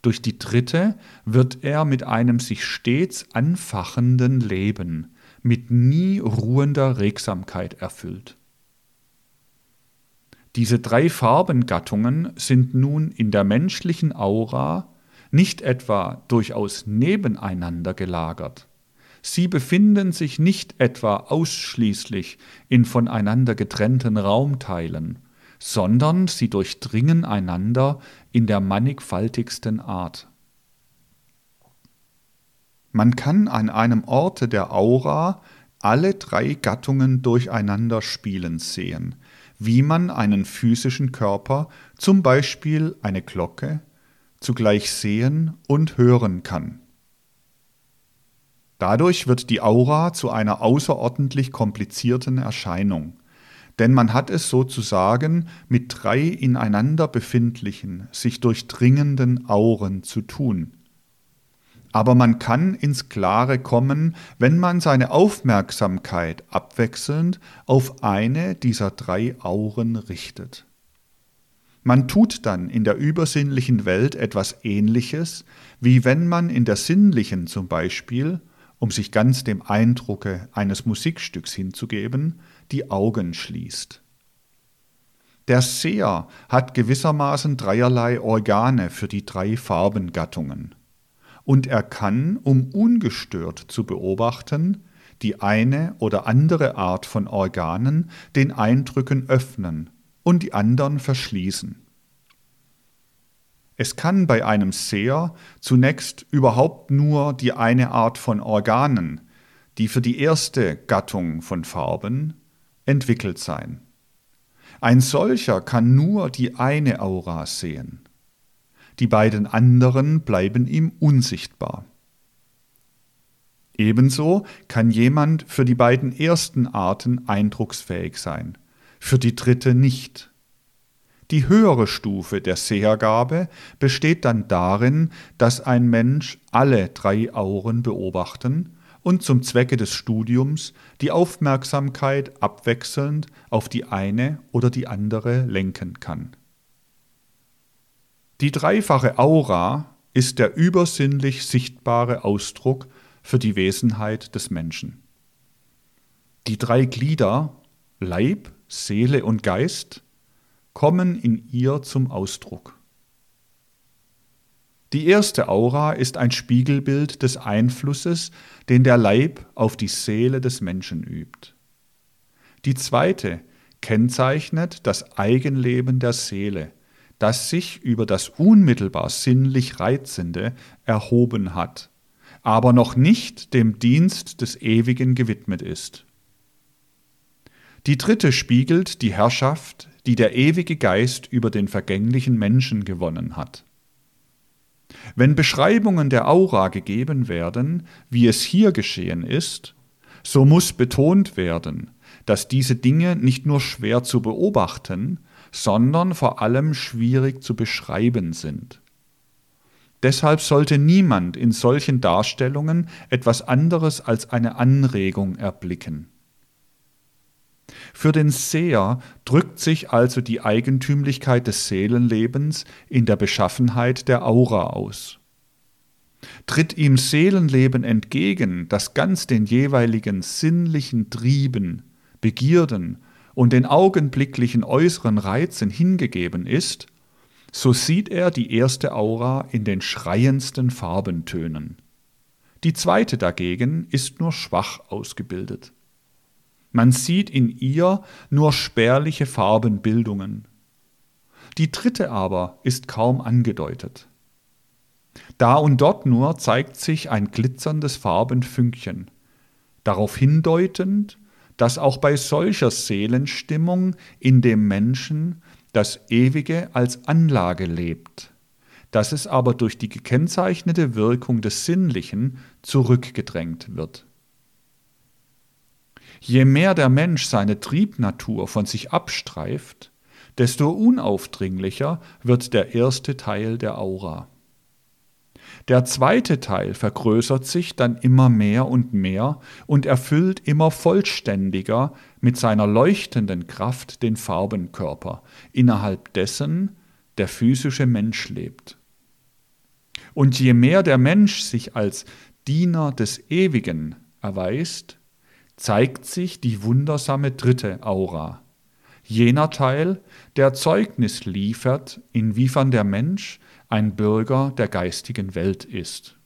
Durch 0.00 0.22
die 0.22 0.38
dritte 0.38 0.96
wird 1.24 1.62
er 1.62 1.84
mit 1.84 2.02
einem 2.02 2.40
sich 2.40 2.64
stets 2.64 3.26
anfachenden 3.34 4.40
Leben, 4.40 5.11
mit 5.42 5.70
nie 5.70 6.18
ruhender 6.18 6.98
Regsamkeit 6.98 7.74
erfüllt. 7.74 8.36
Diese 10.54 10.78
drei 10.78 11.08
Farbengattungen 11.08 12.32
sind 12.36 12.74
nun 12.74 13.10
in 13.10 13.30
der 13.30 13.42
menschlichen 13.42 14.14
Aura 14.14 14.88
nicht 15.30 15.62
etwa 15.62 16.22
durchaus 16.28 16.86
nebeneinander 16.86 17.94
gelagert. 17.94 18.68
Sie 19.22 19.48
befinden 19.48 20.12
sich 20.12 20.38
nicht 20.38 20.74
etwa 20.78 21.16
ausschließlich 21.16 22.38
in 22.68 22.84
voneinander 22.84 23.54
getrennten 23.54 24.18
Raumteilen, 24.18 25.20
sondern 25.58 26.26
sie 26.26 26.50
durchdringen 26.50 27.24
einander 27.24 28.00
in 28.32 28.46
der 28.46 28.60
mannigfaltigsten 28.60 29.80
Art. 29.80 30.28
Man 32.92 33.16
kann 33.16 33.48
an 33.48 33.70
einem 33.70 34.04
Orte 34.04 34.48
der 34.48 34.72
Aura 34.72 35.40
alle 35.80 36.14
drei 36.14 36.54
Gattungen 36.54 37.22
durcheinander 37.22 38.02
spielen 38.02 38.58
sehen, 38.58 39.16
wie 39.58 39.82
man 39.82 40.10
einen 40.10 40.44
physischen 40.44 41.10
Körper, 41.10 41.68
zum 41.96 42.22
Beispiel 42.22 42.96
eine 43.02 43.22
Glocke, 43.22 43.80
zugleich 44.40 44.90
sehen 44.92 45.54
und 45.66 45.96
hören 45.96 46.42
kann. 46.42 46.80
Dadurch 48.78 49.26
wird 49.26 49.48
die 49.48 49.60
Aura 49.60 50.12
zu 50.12 50.30
einer 50.30 50.60
außerordentlich 50.60 51.52
komplizierten 51.52 52.38
Erscheinung, 52.38 53.14
denn 53.78 53.94
man 53.94 54.12
hat 54.12 54.28
es 54.28 54.50
sozusagen 54.50 55.48
mit 55.68 56.02
drei 56.02 56.20
ineinander 56.20 57.08
befindlichen, 57.08 58.08
sich 58.12 58.40
durchdringenden 58.40 59.48
Auren 59.48 60.02
zu 60.02 60.20
tun. 60.20 60.76
Aber 61.92 62.14
man 62.14 62.38
kann 62.38 62.74
ins 62.74 63.08
Klare 63.08 63.58
kommen, 63.58 64.16
wenn 64.38 64.58
man 64.58 64.80
seine 64.80 65.10
Aufmerksamkeit 65.10 66.42
abwechselnd 66.50 67.38
auf 67.66 68.02
eine 68.02 68.54
dieser 68.54 68.90
drei 68.90 69.36
Auren 69.40 69.96
richtet. 69.96 70.66
Man 71.84 72.08
tut 72.08 72.46
dann 72.46 72.70
in 72.70 72.84
der 72.84 72.96
übersinnlichen 72.96 73.84
Welt 73.84 74.14
etwas 74.14 74.56
Ähnliches, 74.62 75.44
wie 75.80 76.04
wenn 76.04 76.28
man 76.28 76.48
in 76.48 76.64
der 76.64 76.76
sinnlichen 76.76 77.46
zum 77.46 77.68
Beispiel, 77.68 78.40
um 78.78 78.90
sich 78.90 79.10
ganz 79.12 79.44
dem 79.44 79.62
Eindrucke 79.62 80.48
eines 80.52 80.86
Musikstücks 80.86 81.52
hinzugeben, 81.52 82.40
die 82.70 82.90
Augen 82.90 83.34
schließt. 83.34 84.00
Der 85.48 85.60
Seher 85.60 86.28
hat 86.48 86.72
gewissermaßen 86.74 87.56
dreierlei 87.56 88.20
Organe 88.20 88.90
für 88.90 89.08
die 89.08 89.26
drei 89.26 89.56
Farbengattungen. 89.56 90.74
Und 91.44 91.66
er 91.66 91.82
kann, 91.82 92.36
um 92.36 92.70
ungestört 92.70 93.58
zu 93.58 93.84
beobachten, 93.84 94.84
die 95.22 95.40
eine 95.40 95.94
oder 95.98 96.26
andere 96.26 96.76
Art 96.76 97.06
von 97.06 97.26
Organen 97.26 98.10
den 98.34 98.52
Eindrücken 98.52 99.28
öffnen 99.28 99.90
und 100.22 100.42
die 100.42 100.52
anderen 100.52 100.98
verschließen. 100.98 101.86
Es 103.76 103.96
kann 103.96 104.26
bei 104.26 104.44
einem 104.44 104.72
Seher 104.72 105.34
zunächst 105.60 106.26
überhaupt 106.30 106.90
nur 106.90 107.32
die 107.32 107.52
eine 107.52 107.90
Art 107.90 108.18
von 108.18 108.40
Organen, 108.40 109.22
die 109.78 109.88
für 109.88 110.02
die 110.02 110.20
erste 110.20 110.76
Gattung 110.76 111.42
von 111.42 111.64
Farben 111.64 112.34
entwickelt 112.84 113.38
sein. 113.38 113.80
Ein 114.80 115.00
solcher 115.00 115.60
kann 115.60 115.94
nur 115.94 116.30
die 116.30 116.56
eine 116.56 117.00
Aura 117.00 117.46
sehen. 117.46 118.00
Die 118.98 119.06
beiden 119.06 119.46
anderen 119.46 120.20
bleiben 120.20 120.66
ihm 120.66 120.92
unsichtbar. 120.98 121.84
Ebenso 123.76 124.44
kann 124.68 124.90
jemand 124.90 125.44
für 125.48 125.64
die 125.64 125.74
beiden 125.74 126.16
ersten 126.16 126.66
Arten 126.66 127.26
eindrucksfähig 127.26 128.18
sein, 128.18 128.58
für 129.00 129.18
die 129.18 129.34
dritte 129.34 129.74
nicht. 129.74 130.30
Die 131.30 131.48
höhere 131.48 131.86
Stufe 131.86 132.42
der 132.42 132.56
Sehergabe 132.56 133.48
besteht 133.78 134.26
dann 134.26 134.48
darin, 134.48 135.10
dass 135.38 135.62
ein 135.62 135.88
Mensch 135.88 136.38
alle 136.50 136.90
drei 136.90 137.32
Auren 137.32 137.82
beobachten 137.82 138.76
und 139.02 139.22
zum 139.22 139.42
Zwecke 139.42 139.78
des 139.78 139.92
Studiums 139.92 140.74
die 141.00 141.10
Aufmerksamkeit 141.10 142.42
abwechselnd 142.42 143.26
auf 143.48 143.68
die 143.68 143.84
eine 143.84 144.38
oder 144.52 144.68
die 144.68 144.86
andere 144.86 145.46
lenken 145.46 146.00
kann. 146.00 146.36
Die 148.42 148.50
dreifache 148.50 149.20
Aura 149.20 149.94
ist 150.14 150.40
der 150.40 150.56
übersinnlich 150.56 151.46
sichtbare 151.46 152.24
Ausdruck 152.24 152.88
für 153.22 153.38
die 153.38 153.54
Wesenheit 153.54 154.34
des 154.34 154.50
Menschen. 154.50 155.00
Die 156.48 156.58
drei 156.58 156.86
Glieder 156.86 157.54
Leib, 158.00 158.50
Seele 158.66 159.24
und 159.24 159.44
Geist 159.44 160.02
kommen 160.72 161.20
in 161.20 161.48
ihr 161.52 161.82
zum 161.82 162.10
Ausdruck. 162.10 162.76
Die 164.92 165.06
erste 165.06 165.48
Aura 165.48 165.92
ist 165.92 166.16
ein 166.16 166.32
Spiegelbild 166.32 167.22
des 167.22 167.36
Einflusses, 167.36 168.32
den 168.68 168.82
der 168.82 168.96
Leib 168.96 169.46
auf 169.54 169.76
die 169.76 169.86
Seele 169.86 170.40
des 170.40 170.60
Menschen 170.60 171.04
übt. 171.04 171.54
Die 172.64 172.74
zweite 172.74 173.40
kennzeichnet 173.80 174.84
das 174.84 175.16
Eigenleben 175.16 176.00
der 176.00 176.12
Seele, 176.12 176.72
das 177.22 177.48
sich 177.48 177.80
über 177.82 178.04
das 178.04 178.28
unmittelbar 178.28 179.08
sinnlich 179.08 179.78
Reizende 179.78 180.52
erhoben 180.84 181.54
hat, 181.54 181.88
aber 182.42 182.72
noch 182.72 182.96
nicht 182.96 183.54
dem 183.54 183.78
Dienst 183.78 184.40
des 184.40 184.60
Ewigen 184.60 185.14
gewidmet 185.14 185.62
ist. 185.62 186.04
Die 187.86 187.96
dritte 187.96 188.32
spiegelt 188.32 189.02
die 189.02 189.12
Herrschaft, 189.12 189.88
die 190.04 190.16
der 190.16 190.34
ewige 190.34 190.74
Geist 190.74 191.28
über 191.30 191.50
den 191.50 191.68
vergänglichen 191.68 192.36
Menschen 192.36 192.84
gewonnen 192.84 193.36
hat. 193.36 193.64
Wenn 195.14 195.36
Beschreibungen 195.36 196.10
der 196.10 196.28
Aura 196.28 196.68
gegeben 196.68 197.28
werden, 197.28 197.86
wie 198.10 198.26
es 198.26 198.42
hier 198.42 198.72
geschehen 198.72 199.22
ist, 199.22 199.76
so 200.24 200.44
muss 200.44 200.72
betont 200.72 201.36
werden, 201.36 201.92
dass 202.26 202.48
diese 202.48 202.74
Dinge 202.74 203.14
nicht 203.14 203.46
nur 203.46 203.60
schwer 203.60 204.02
zu 204.02 204.20
beobachten, 204.22 205.20
sondern 205.52 206.14
vor 206.14 206.42
allem 206.42 206.74
schwierig 206.74 207.42
zu 207.42 207.54
beschreiben 207.54 208.32
sind. 208.32 208.80
Deshalb 210.02 210.40
sollte 210.40 210.78
niemand 210.78 211.36
in 211.36 211.52
solchen 211.52 212.00
Darstellungen 212.00 212.88
etwas 213.08 213.42
anderes 213.42 214.00
als 214.00 214.30
eine 214.30 214.56
Anregung 214.56 215.36
erblicken. 215.36 216.08
Für 217.94 218.10
den 218.10 218.30
Seher 218.30 219.00
drückt 219.24 219.60
sich 219.60 219.90
also 219.90 220.20
die 220.20 220.40
Eigentümlichkeit 220.40 221.46
des 221.46 221.68
Seelenlebens 221.68 222.64
in 222.88 223.06
der 223.06 223.16
Beschaffenheit 223.16 224.08
der 224.08 224.26
Aura 224.26 224.64
aus. 224.64 225.18
Tritt 226.46 226.76
ihm 226.76 226.96
Seelenleben 226.96 227.84
entgegen, 227.84 228.68
das 228.68 228.94
ganz 228.94 229.26
den 229.26 229.44
jeweiligen 229.44 230.22
sinnlichen 230.22 231.10
Trieben, 231.10 231.82
Begierden 232.20 232.98
und 233.34 233.52
den 233.52 233.66
augenblicklichen 233.66 234.64
äußeren 234.64 235.18
Reizen 235.18 235.70
hingegeben 235.70 236.46
ist, 236.46 236.86
so 237.52 237.72
sieht 237.72 238.08
er 238.08 238.30
die 238.30 238.54
erste 238.54 238.94
Aura 238.94 239.46
in 239.52 239.64
den 239.64 239.80
schreiendsten 239.80 240.70
Farbentönen. 240.70 241.76
Die 242.64 242.72
zweite 242.72 243.18
dagegen 243.18 243.86
ist 243.90 244.20
nur 244.20 244.32
schwach 244.32 244.80
ausgebildet. 244.88 245.72
Man 246.70 246.92
sieht 246.92 247.28
in 247.28 247.48
ihr 247.50 248.02
nur 248.30 248.52
spärliche 248.52 249.26
Farbenbildungen. 249.26 250.46
Die 251.58 251.70
dritte 251.70 252.10
aber 252.10 252.58
ist 252.62 252.88
kaum 252.88 253.20
angedeutet. 253.20 254.08
Da 255.36 255.56
und 255.56 255.80
dort 255.80 256.06
nur 256.06 256.38
zeigt 256.38 256.76
sich 256.76 257.10
ein 257.10 257.30
glitzerndes 257.30 257.96
Farbenfünkchen, 257.96 259.10
darauf 259.84 260.16
hindeutend, 260.16 261.18
dass 261.62 261.78
auch 261.78 261.98
bei 261.98 262.16
solcher 262.16 262.72
Seelenstimmung 262.72 263.94
in 264.18 264.42
dem 264.42 264.66
Menschen 264.66 265.42
das 265.72 266.00
Ewige 266.08 266.74
als 266.74 267.06
Anlage 267.06 267.66
lebt, 267.66 268.32
dass 268.90 269.12
es 269.12 269.28
aber 269.28 269.54
durch 269.54 269.78
die 269.78 269.88
gekennzeichnete 269.88 270.96
Wirkung 270.96 271.40
des 271.40 271.64
Sinnlichen 271.64 272.38
zurückgedrängt 272.62 273.76
wird. 273.76 274.06
Je 276.20 276.44
mehr 276.44 276.74
der 276.74 276.88
Mensch 276.88 277.26
seine 277.26 277.60
Triebnatur 277.60 278.48
von 278.48 278.66
sich 278.66 278.90
abstreift, 278.90 279.92
desto 280.38 280.68
unaufdringlicher 280.68 282.00
wird 282.24 282.54
der 282.54 282.74
erste 282.74 283.16
Teil 283.16 283.56
der 283.56 283.78
Aura. 283.78 284.26
Der 285.68 285.84
zweite 285.84 286.40
Teil 286.40 286.74
vergrößert 286.74 287.46
sich 287.46 287.76
dann 287.76 287.96
immer 287.96 288.28
mehr 288.28 288.66
und 288.66 288.92
mehr 288.92 289.40
und 289.66 289.86
erfüllt 289.86 290.40
immer 290.44 290.70
vollständiger 290.70 291.92
mit 292.20 292.36
seiner 292.36 292.66
leuchtenden 292.66 293.46
Kraft 293.46 294.02
den 294.02 294.16
Farbenkörper, 294.16 295.22
innerhalb 295.52 296.12
dessen 296.14 296.76
der 297.18 297.28
physische 297.28 297.86
Mensch 297.86 298.28
lebt. 298.28 298.78
Und 300.14 300.38
je 300.38 300.52
mehr 300.52 300.82
der 300.82 300.98
Mensch 300.98 301.42
sich 301.42 301.76
als 301.76 302.04
Diener 302.48 302.90
des 302.90 303.30
Ewigen 303.30 303.94
erweist, 304.20 304.98
zeigt 305.56 306.04
sich 306.06 306.40
die 306.40 306.62
wundersame 306.62 307.30
dritte 307.30 307.82
Aura, 307.82 308.42
jener 309.04 309.50
Teil, 309.50 310.00
der 310.36 310.54
Zeugnis 310.54 311.24
liefert, 311.24 312.00
inwiefern 312.12 312.70
der 312.70 312.84
Mensch 312.84 313.38
ein 313.72 313.96
Bürger 313.96 314.52
der 314.58 314.68
geistigen 314.68 315.34
Welt 315.34 315.64
ist. 315.64 316.18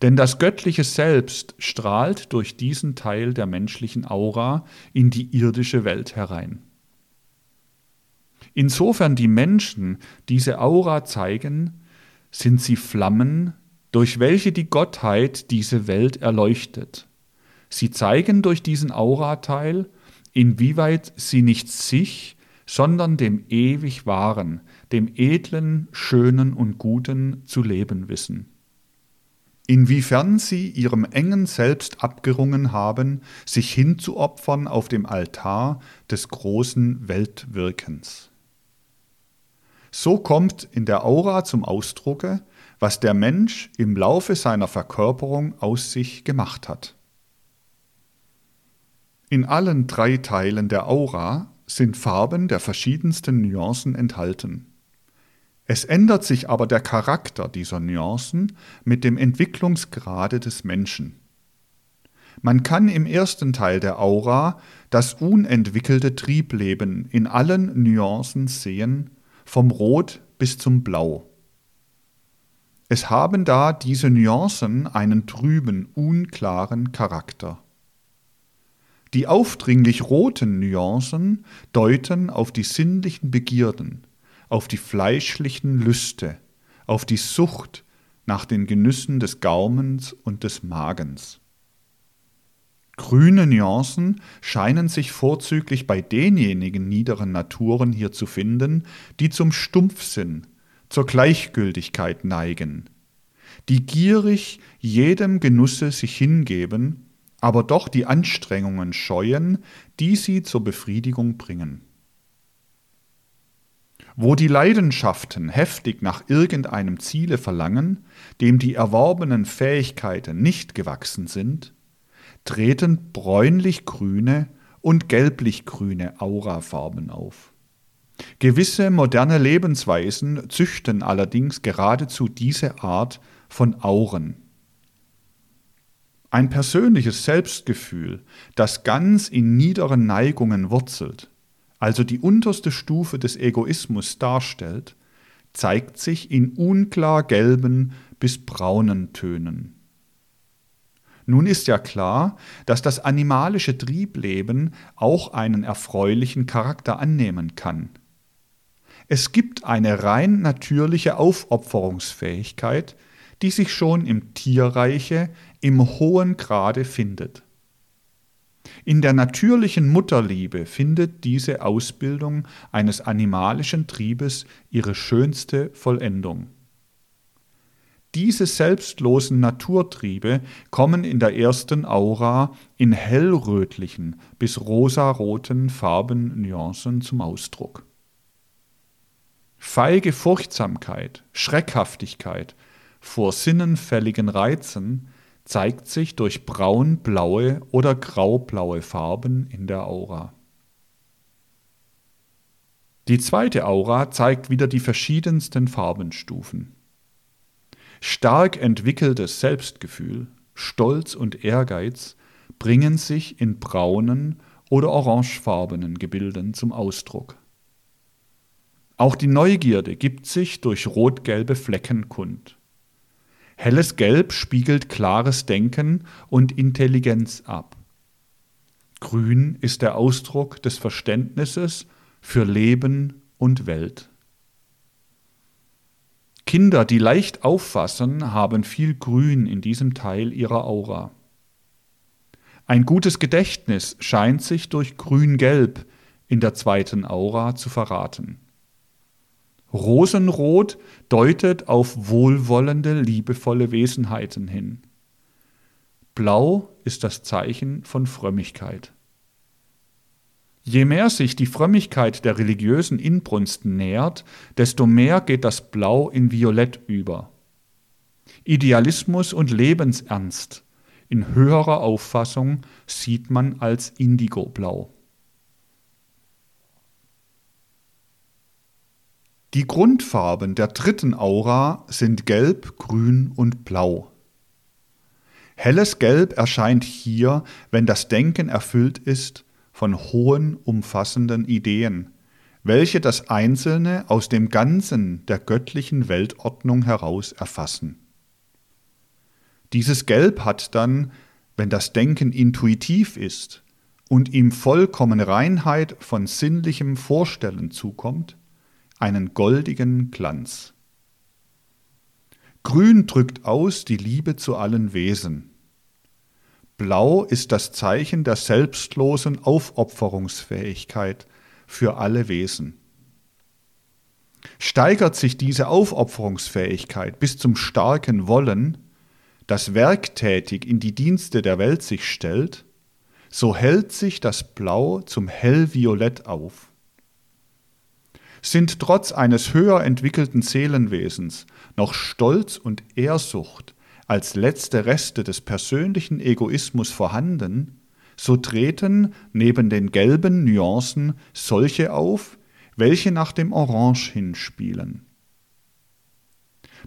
Denn 0.00 0.16
das 0.16 0.38
göttliche 0.38 0.82
Selbst 0.82 1.54
strahlt 1.58 2.32
durch 2.32 2.56
diesen 2.56 2.94
Teil 2.94 3.34
der 3.34 3.44
menschlichen 3.44 4.06
Aura 4.06 4.64
in 4.94 5.10
die 5.10 5.36
irdische 5.36 5.84
Welt 5.84 6.16
herein. 6.16 6.62
Insofern 8.54 9.16
die 9.16 9.28
Menschen 9.28 9.98
diese 10.30 10.60
Aura 10.60 11.04
zeigen, 11.04 11.82
sind 12.30 12.58
sie 12.60 12.76
Flammen, 12.76 13.52
durch 13.92 14.18
welche 14.18 14.50
die 14.50 14.70
Gottheit 14.70 15.50
diese 15.50 15.86
Welt 15.86 16.22
erleuchtet. 16.22 17.06
Sie 17.68 17.90
zeigen 17.90 18.40
durch 18.40 18.62
diesen 18.62 18.90
Aurateil, 18.90 19.90
inwieweit 20.32 21.12
sie 21.16 21.42
nicht 21.42 21.68
sich, 21.68 22.36
sondern 22.66 23.18
dem 23.18 23.44
ewig 23.48 24.06
Wahren, 24.06 24.62
dem 24.94 25.10
Edlen, 25.16 25.88
Schönen 25.90 26.52
und 26.52 26.78
Guten 26.78 27.42
zu 27.46 27.64
leben 27.64 28.08
wissen. 28.08 28.46
Inwiefern 29.66 30.38
sie 30.38 30.68
ihrem 30.68 31.04
engen 31.04 31.46
Selbst 31.46 32.04
abgerungen 32.04 32.70
haben, 32.70 33.22
sich 33.44 33.72
hinzuopfern 33.72 34.68
auf 34.68 34.86
dem 34.86 35.04
Altar 35.04 35.80
des 36.08 36.28
großen 36.28 37.08
Weltwirkens. 37.08 38.30
So 39.90 40.18
kommt 40.18 40.68
in 40.70 40.84
der 40.84 41.04
Aura 41.04 41.42
zum 41.42 41.64
Ausdrucke, 41.64 42.42
was 42.78 43.00
der 43.00 43.14
Mensch 43.14 43.72
im 43.76 43.96
Laufe 43.96 44.36
seiner 44.36 44.68
Verkörperung 44.68 45.60
aus 45.60 45.90
sich 45.90 46.22
gemacht 46.22 46.68
hat. 46.68 46.94
In 49.28 49.44
allen 49.44 49.88
drei 49.88 50.18
Teilen 50.18 50.68
der 50.68 50.86
Aura 50.86 51.50
sind 51.66 51.96
Farben 51.96 52.46
der 52.46 52.60
verschiedensten 52.60 53.40
Nuancen 53.40 53.96
enthalten. 53.96 54.73
Es 55.66 55.84
ändert 55.84 56.24
sich 56.24 56.50
aber 56.50 56.66
der 56.66 56.80
Charakter 56.80 57.48
dieser 57.48 57.80
Nuancen 57.80 58.56
mit 58.84 59.02
dem 59.02 59.16
Entwicklungsgrade 59.16 60.40
des 60.40 60.64
Menschen. 60.64 61.16
Man 62.42 62.62
kann 62.62 62.88
im 62.88 63.06
ersten 63.06 63.52
Teil 63.52 63.80
der 63.80 63.98
Aura 63.98 64.60
das 64.90 65.14
unentwickelte 65.14 66.14
Triebleben 66.14 67.06
in 67.10 67.26
allen 67.26 67.82
Nuancen 67.82 68.48
sehen, 68.48 69.10
vom 69.46 69.70
Rot 69.70 70.20
bis 70.38 70.58
zum 70.58 70.82
Blau. 70.82 71.30
Es 72.88 73.08
haben 73.08 73.44
da 73.44 73.72
diese 73.72 74.10
Nuancen 74.10 74.86
einen 74.86 75.26
trüben, 75.26 75.88
unklaren 75.94 76.92
Charakter. 76.92 77.62
Die 79.14 79.26
aufdringlich 79.26 80.02
roten 80.02 80.58
Nuancen 80.58 81.44
deuten 81.72 82.30
auf 82.30 82.52
die 82.52 82.64
sinnlichen 82.64 83.30
Begierden, 83.30 84.02
auf 84.48 84.68
die 84.68 84.76
fleischlichen 84.76 85.78
Lüste, 85.80 86.38
auf 86.86 87.04
die 87.04 87.16
Sucht 87.16 87.84
nach 88.26 88.44
den 88.44 88.66
Genüssen 88.66 89.20
des 89.20 89.40
Gaumens 89.40 90.12
und 90.12 90.44
des 90.44 90.62
Magens. 90.62 91.40
Grüne 92.96 93.46
Nuancen 93.46 94.20
scheinen 94.40 94.88
sich 94.88 95.10
vorzüglich 95.10 95.86
bei 95.86 96.00
denjenigen 96.00 96.88
niederen 96.88 97.32
Naturen 97.32 97.92
hier 97.92 98.12
zu 98.12 98.26
finden, 98.26 98.84
die 99.18 99.30
zum 99.30 99.50
Stumpfsinn, 99.50 100.46
zur 100.88 101.04
Gleichgültigkeit 101.06 102.24
neigen, 102.24 102.84
die 103.68 103.84
gierig 103.84 104.60
jedem 104.78 105.40
Genusse 105.40 105.90
sich 105.90 106.16
hingeben 106.16 107.04
aber 107.44 107.62
doch 107.62 107.88
die 107.88 108.06
Anstrengungen 108.06 108.94
scheuen, 108.94 109.58
die 110.00 110.16
sie 110.16 110.42
zur 110.42 110.64
Befriedigung 110.64 111.36
bringen. 111.36 111.82
Wo 114.16 114.36
die 114.36 114.46
Leidenschaften 114.46 115.48
heftig 115.48 116.00
nach 116.00 116.28
irgendeinem 116.28 117.00
Ziele 117.00 117.36
verlangen, 117.36 118.04
dem 118.40 118.60
die 118.60 118.74
erworbenen 118.74 119.44
Fähigkeiten 119.44 120.40
nicht 120.40 120.76
gewachsen 120.76 121.26
sind, 121.26 121.74
treten 122.44 123.10
bräunlich-grüne 123.12 124.48
und 124.80 125.08
gelblich-grüne 125.08 126.20
Aurafarben 126.20 127.10
auf. 127.10 127.52
Gewisse 128.38 128.90
moderne 128.90 129.38
Lebensweisen 129.38 130.48
züchten 130.48 131.02
allerdings 131.02 131.62
geradezu 131.62 132.28
diese 132.28 132.82
Art 132.82 133.20
von 133.48 133.80
Auren. 133.80 134.36
Ein 136.30 136.50
persönliches 136.50 137.24
Selbstgefühl, 137.24 138.22
das 138.54 138.84
ganz 138.84 139.28
in 139.28 139.56
niederen 139.56 140.06
Neigungen 140.06 140.70
wurzelt, 140.70 141.30
also 141.78 142.04
die 142.04 142.18
unterste 142.18 142.70
Stufe 142.70 143.18
des 143.18 143.36
Egoismus 143.36 144.18
darstellt, 144.18 144.96
zeigt 145.52 145.98
sich 145.98 146.30
in 146.30 146.50
unklar 146.50 147.22
gelben 147.22 147.92
bis 148.18 148.44
braunen 148.44 149.12
Tönen. 149.12 149.74
Nun 151.26 151.46
ist 151.46 151.66
ja 151.68 151.78
klar, 151.78 152.36
dass 152.66 152.82
das 152.82 152.98
animalische 153.00 153.78
Triebleben 153.78 154.74
auch 154.96 155.32
einen 155.32 155.64
erfreulichen 155.64 156.46
Charakter 156.46 156.98
annehmen 156.98 157.54
kann. 157.54 157.90
Es 159.08 159.32
gibt 159.32 159.64
eine 159.64 160.02
rein 160.02 160.40
natürliche 160.40 161.16
Aufopferungsfähigkeit, 161.16 162.96
die 163.42 163.50
sich 163.50 163.72
schon 163.72 164.06
im 164.06 164.34
Tierreiche 164.34 165.30
im 165.60 165.98
hohen 165.98 166.36
Grade 166.36 166.84
findet. 166.84 167.43
In 168.84 169.02
der 169.02 169.12
natürlichen 169.12 169.88
Mutterliebe 169.88 170.66
findet 170.66 171.24
diese 171.24 171.62
Ausbildung 171.62 172.46
eines 172.72 173.00
animalischen 173.00 173.86
Triebes 173.86 174.46
ihre 174.70 174.94
schönste 174.94 175.70
Vollendung. 175.74 176.48
Diese 178.14 178.46
selbstlosen 178.46 179.40
Naturtriebe 179.40 180.40
kommen 180.70 181.02
in 181.02 181.18
der 181.18 181.36
ersten 181.36 181.84
Aura 181.84 182.54
in 182.76 182.92
hellrötlichen 182.92 184.20
bis 184.38 184.60
rosaroten 184.60 185.68
Farbennuancen 185.68 187.00
zum 187.00 187.20
Ausdruck. 187.20 187.84
Feige 189.56 190.12
Furchtsamkeit, 190.12 191.24
Schreckhaftigkeit 191.32 192.54
vor 193.00 193.32
sinnenfälligen 193.32 194.28
Reizen 194.28 195.08
zeigt 195.44 195.86
sich 195.86 196.16
durch 196.16 196.46
braun-blaue 196.46 197.60
oder 197.70 197.94
graublaue 197.94 198.82
Farben 198.82 199.46
in 199.48 199.66
der 199.66 199.86
Aura. 199.86 200.32
Die 203.08 203.18
zweite 203.18 203.66
Aura 203.66 204.10
zeigt 204.10 204.48
wieder 204.48 204.66
die 204.66 204.80
verschiedensten 204.80 205.68
Farbenstufen. 205.68 206.72
Stark 208.00 208.56
entwickeltes 208.56 209.40
Selbstgefühl, 209.40 210.26
Stolz 210.54 211.14
und 211.14 211.44
Ehrgeiz 211.44 212.16
bringen 212.58 212.96
sich 212.96 213.40
in 213.40 213.58
braunen 213.58 214.40
oder 214.70 214.88
orangefarbenen 214.90 215.98
Gebilden 215.98 216.54
zum 216.54 216.72
Ausdruck. 216.72 217.36
Auch 218.96 219.16
die 219.16 219.26
Neugierde 219.26 219.96
gibt 219.96 220.26
sich 220.26 220.60
durch 220.60 220.86
rot-gelbe 220.86 221.56
Flecken 221.56 222.08
kund. 222.08 222.53
Helles 223.56 223.96
Gelb 223.96 224.32
spiegelt 224.32 224.88
klares 224.88 225.46
Denken 225.46 226.04
und 226.28 226.52
Intelligenz 226.52 227.42
ab. 227.46 227.76
Grün 229.00 229.58
ist 229.60 229.82
der 229.82 229.96
Ausdruck 229.96 230.62
des 230.62 230.78
Verständnisses 230.78 231.86
für 232.20 232.44
Leben 232.44 233.22
und 233.38 233.66
Welt. 233.66 234.10
Kinder, 236.46 236.84
die 236.84 236.98
leicht 236.98 237.44
auffassen, 237.44 238.32
haben 238.32 238.64
viel 238.64 238.94
Grün 238.94 239.46
in 239.46 239.60
diesem 239.60 239.94
Teil 239.94 240.32
ihrer 240.32 240.64
Aura. 240.64 241.10
Ein 242.66 242.84
gutes 242.84 243.18
Gedächtnis 243.18 243.96
scheint 244.00 244.42
sich 244.42 244.68
durch 244.68 244.96
Grün-Gelb 244.96 245.84
in 246.28 246.40
der 246.40 246.54
zweiten 246.54 247.04
Aura 247.04 247.54
zu 247.54 247.68
verraten. 247.68 248.38
Rosenrot 249.74 250.78
deutet 251.08 251.68
auf 251.68 252.08
wohlwollende, 252.08 253.00
liebevolle 253.00 253.72
Wesenheiten 253.72 254.48
hin. 254.48 254.82
Blau 256.14 256.70
ist 256.84 257.02
das 257.02 257.24
Zeichen 257.24 257.82
von 257.82 258.06
Frömmigkeit. 258.06 258.92
Je 260.62 260.84
mehr 260.84 261.10
sich 261.10 261.36
die 261.36 261.46
Frömmigkeit 261.46 262.24
der 262.24 262.38
religiösen 262.38 262.98
Inbrunst 262.98 263.64
nähert, 263.64 264.24
desto 264.56 264.86
mehr 264.86 265.20
geht 265.20 265.44
das 265.44 265.70
Blau 265.70 266.08
in 266.08 266.30
Violett 266.30 266.80
über. 266.86 267.32
Idealismus 268.44 269.32
und 269.32 269.50
Lebensernst 269.50 270.64
in 271.08 271.34
höherer 271.34 271.80
Auffassung 271.80 272.60
sieht 272.86 273.28
man 273.28 273.60
als 273.60 273.90
Indigoblau. 273.90 274.93
Die 279.54 279.68
Grundfarben 279.68 280.56
der 280.56 280.66
dritten 280.66 281.14
Aura 281.14 281.84
sind 281.86 282.26
Gelb, 282.26 282.76
Grün 282.76 283.30
und 283.36 283.64
Blau. 283.64 284.10
Helles 285.54 286.00
Gelb 286.00 286.36
erscheint 286.36 286.82
hier, 286.82 287.44
wenn 287.70 287.86
das 287.86 288.08
Denken 288.08 288.48
erfüllt 288.48 288.98
ist 288.98 289.44
von 289.72 289.96
hohen, 289.96 290.56
umfassenden 290.56 291.44
Ideen, 291.44 292.10
welche 292.64 293.00
das 293.00 293.30
Einzelne 293.30 294.04
aus 294.08 294.28
dem 294.28 294.48
Ganzen 294.48 295.24
der 295.26 295.38
göttlichen 295.38 296.08
Weltordnung 296.08 296.82
heraus 296.82 297.30
erfassen. 297.30 298.00
Dieses 299.72 300.04
Gelb 300.04 300.40
hat 300.40 300.74
dann, 300.74 301.12
wenn 301.56 301.70
das 301.70 301.92
Denken 301.92 302.32
intuitiv 302.32 303.16
ist 303.16 303.62
und 304.08 304.34
ihm 304.34 304.50
vollkommene 304.50 305.28
Reinheit 305.28 305.94
von 306.00 306.26
sinnlichem 306.26 306.96
Vorstellen 306.96 307.70
zukommt, 307.70 308.36
einen 309.04 309.34
goldigen 309.34 310.10
Glanz. 310.10 310.72
Grün 312.62 313.06
drückt 313.06 313.44
aus 313.44 313.84
die 313.84 313.98
Liebe 313.98 314.36
zu 314.36 314.56
allen 314.56 314.94
Wesen. 314.94 315.50
Blau 316.78 317.22
ist 317.24 317.52
das 317.52 317.70
Zeichen 317.72 318.24
der 318.24 318.36
selbstlosen 318.36 319.44
Aufopferungsfähigkeit 319.44 321.26
für 321.66 321.98
alle 321.98 322.28
Wesen. 322.28 322.78
Steigert 324.58 325.16
sich 325.16 325.36
diese 325.36 325.68
Aufopferungsfähigkeit 325.68 327.20
bis 327.20 327.36
zum 327.36 327.56
starken 327.56 328.26
Wollen, 328.26 328.78
das 329.46 329.74
werktätig 329.74 330.66
in 330.66 330.80
die 330.80 330.94
Dienste 330.94 331.42
der 331.42 331.58
Welt 331.58 331.82
sich 331.82 332.08
stellt, 332.08 332.64
so 333.28 333.54
hält 333.54 333.92
sich 333.92 334.20
das 334.20 334.54
Blau 334.54 335.02
zum 335.02 335.28
hellviolett 335.28 336.24
auf 336.24 336.70
sind 338.44 338.78
trotz 338.78 339.10
eines 339.10 339.54
höher 339.54 339.82
entwickelten 339.82 340.42
Seelenwesens 340.42 341.46
noch 341.76 341.94
Stolz 341.94 342.58
und 342.58 342.82
Ehrsucht 342.94 343.74
als 344.06 344.34
letzte 344.34 344.84
Reste 344.84 345.24
des 345.24 345.40
persönlichen 345.40 346.20
Egoismus 346.20 346.90
vorhanden, 346.90 347.80
so 348.18 348.36
treten 348.36 349.14
neben 349.32 349.70
den 349.70 349.92
gelben 349.92 350.44
Nuancen 350.44 351.14
solche 351.32 351.92
auf, 351.92 352.36
welche 352.76 353.12
nach 353.12 353.32
dem 353.32 353.52
Orange 353.52 354.12
hinspielen. 354.12 355.06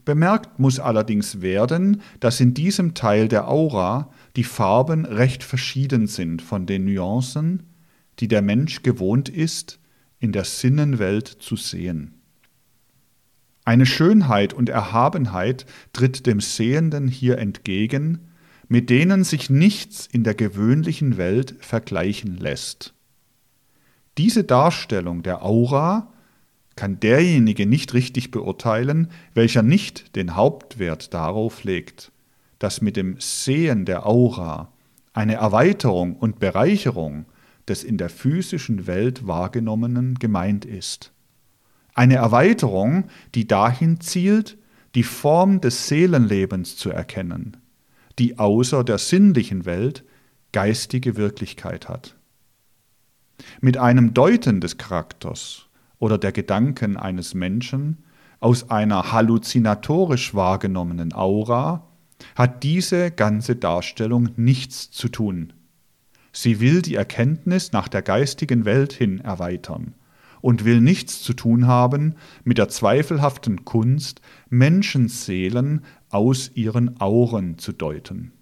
Bemerkt 0.06 0.60
muss 0.60 0.80
allerdings 0.80 1.41
werden, 1.41 2.02
dass 2.20 2.39
in 2.39 2.54
diesem 2.54 2.93
Teil 2.93 3.28
der 3.28 3.48
Aura 3.50 4.12
die 4.36 4.43
Farben 4.43 5.06
recht 5.06 5.43
verschieden 5.43 6.06
sind 6.06 6.43
von 6.43 6.67
den 6.67 6.86
Nuancen, 6.86 7.63
die 8.20 8.28
der 8.28 8.43
Mensch 8.43 8.84
gewohnt 8.84 9.28
ist, 9.28 9.80
in 10.19 10.32
der 10.32 10.43
Sinnenwelt 10.43 11.27
zu 11.27 11.56
sehen. 11.56 12.13
Eine 13.65 13.86
Schönheit 13.86 14.53
und 14.53 14.69
Erhabenheit 14.69 15.65
tritt 15.91 16.25
dem 16.25 16.39
Sehenden 16.39 17.08
hier 17.08 17.38
entgegen, 17.38 18.30
mit 18.69 18.89
denen 18.89 19.23
sich 19.23 19.49
nichts 19.49 20.08
in 20.08 20.23
der 20.23 20.36
gewöhnlichen 20.36 21.17
Welt 21.17 21.56
vergleichen 21.60 22.38
lässt. 22.38 22.93
Diese 24.17 24.43
Darstellung 24.43 25.21
der 25.21 25.43
Aura 25.43 26.12
kann 26.75 26.99
derjenige 26.99 27.65
nicht 27.65 27.93
richtig 27.93 28.32
beurteilen, 28.32 29.10
welcher 29.34 29.63
nicht 29.63 30.15
den 30.15 30.36
Hauptwert 30.36 31.13
darauf 31.13 31.63
legt, 31.63 32.12
dass 32.60 32.82
mit 32.82 32.95
dem 32.95 33.17
Sehen 33.19 33.86
der 33.86 34.06
Aura 34.06 34.71
eine 35.13 35.36
Erweiterung 35.36 36.15
und 36.15 36.39
Bereicherung 36.39 37.25
des 37.67 37.84
in 37.84 37.97
der 37.97 38.10
physischen 38.10 38.88
Welt 38.88 39.27
wahrgenommenen 39.27 40.15
gemeint 40.15 40.65
ist. 40.65 41.12
Eine 41.93 42.15
Erweiterung, 42.15 43.06
die 43.36 43.47
dahin 43.47 43.99
zielt, 43.99 44.58
die 44.95 45.03
Form 45.03 45.62
des 45.62 45.88
Seelenlebens 45.88 46.77
zu 46.77 46.89
erkennen, 46.89 47.58
die 48.19 48.39
außer 48.39 48.84
der 48.84 48.97
sinnlichen 48.97 49.65
Welt 49.65 50.03
geistige 50.51 51.17
Wirklichkeit 51.17 51.89
hat. 51.89 52.15
Mit 53.62 53.77
einem 53.77 54.13
Deuten 54.13 54.62
des 54.62 54.77
Charakters 54.77 55.67
oder 55.99 56.17
der 56.17 56.32
Gedanken 56.32 56.97
eines 56.97 57.34
Menschen 57.34 58.03
aus 58.39 58.69
einer 58.69 59.12
halluzinatorisch 59.12 60.34
wahrgenommenen 60.36 61.13
Aura 61.13 61.88
hat 62.36 62.63
diese 62.63 63.12
ganze 63.12 63.56
Darstellung 63.56 64.30
nichts 64.36 64.91
zu 64.91 65.10
tun. 65.10 65.53
Sie 66.39 66.60
will 66.60 66.84
die 66.84 66.93
Erkenntnis 66.93 67.71
nach 67.71 67.88
der 67.88 68.04
geistigen 68.04 68.63
Welt 68.63 68.93
hin 68.93 69.19
erweitern 69.21 69.95
und 70.39 70.65
will 70.65 70.82
nichts 70.82 71.23
zu 71.23 71.34
tun 71.34 71.65
haben 71.65 72.13
mit 72.43 72.60
der 72.60 72.69
zweifelhaften 72.69 73.65
Kunst, 73.65 74.21
Menschenseelen 74.47 75.84
aus 76.12 76.52
ihren 76.54 77.02
Auren 77.02 77.58
zu 77.58 77.71
deuten. 77.71 78.34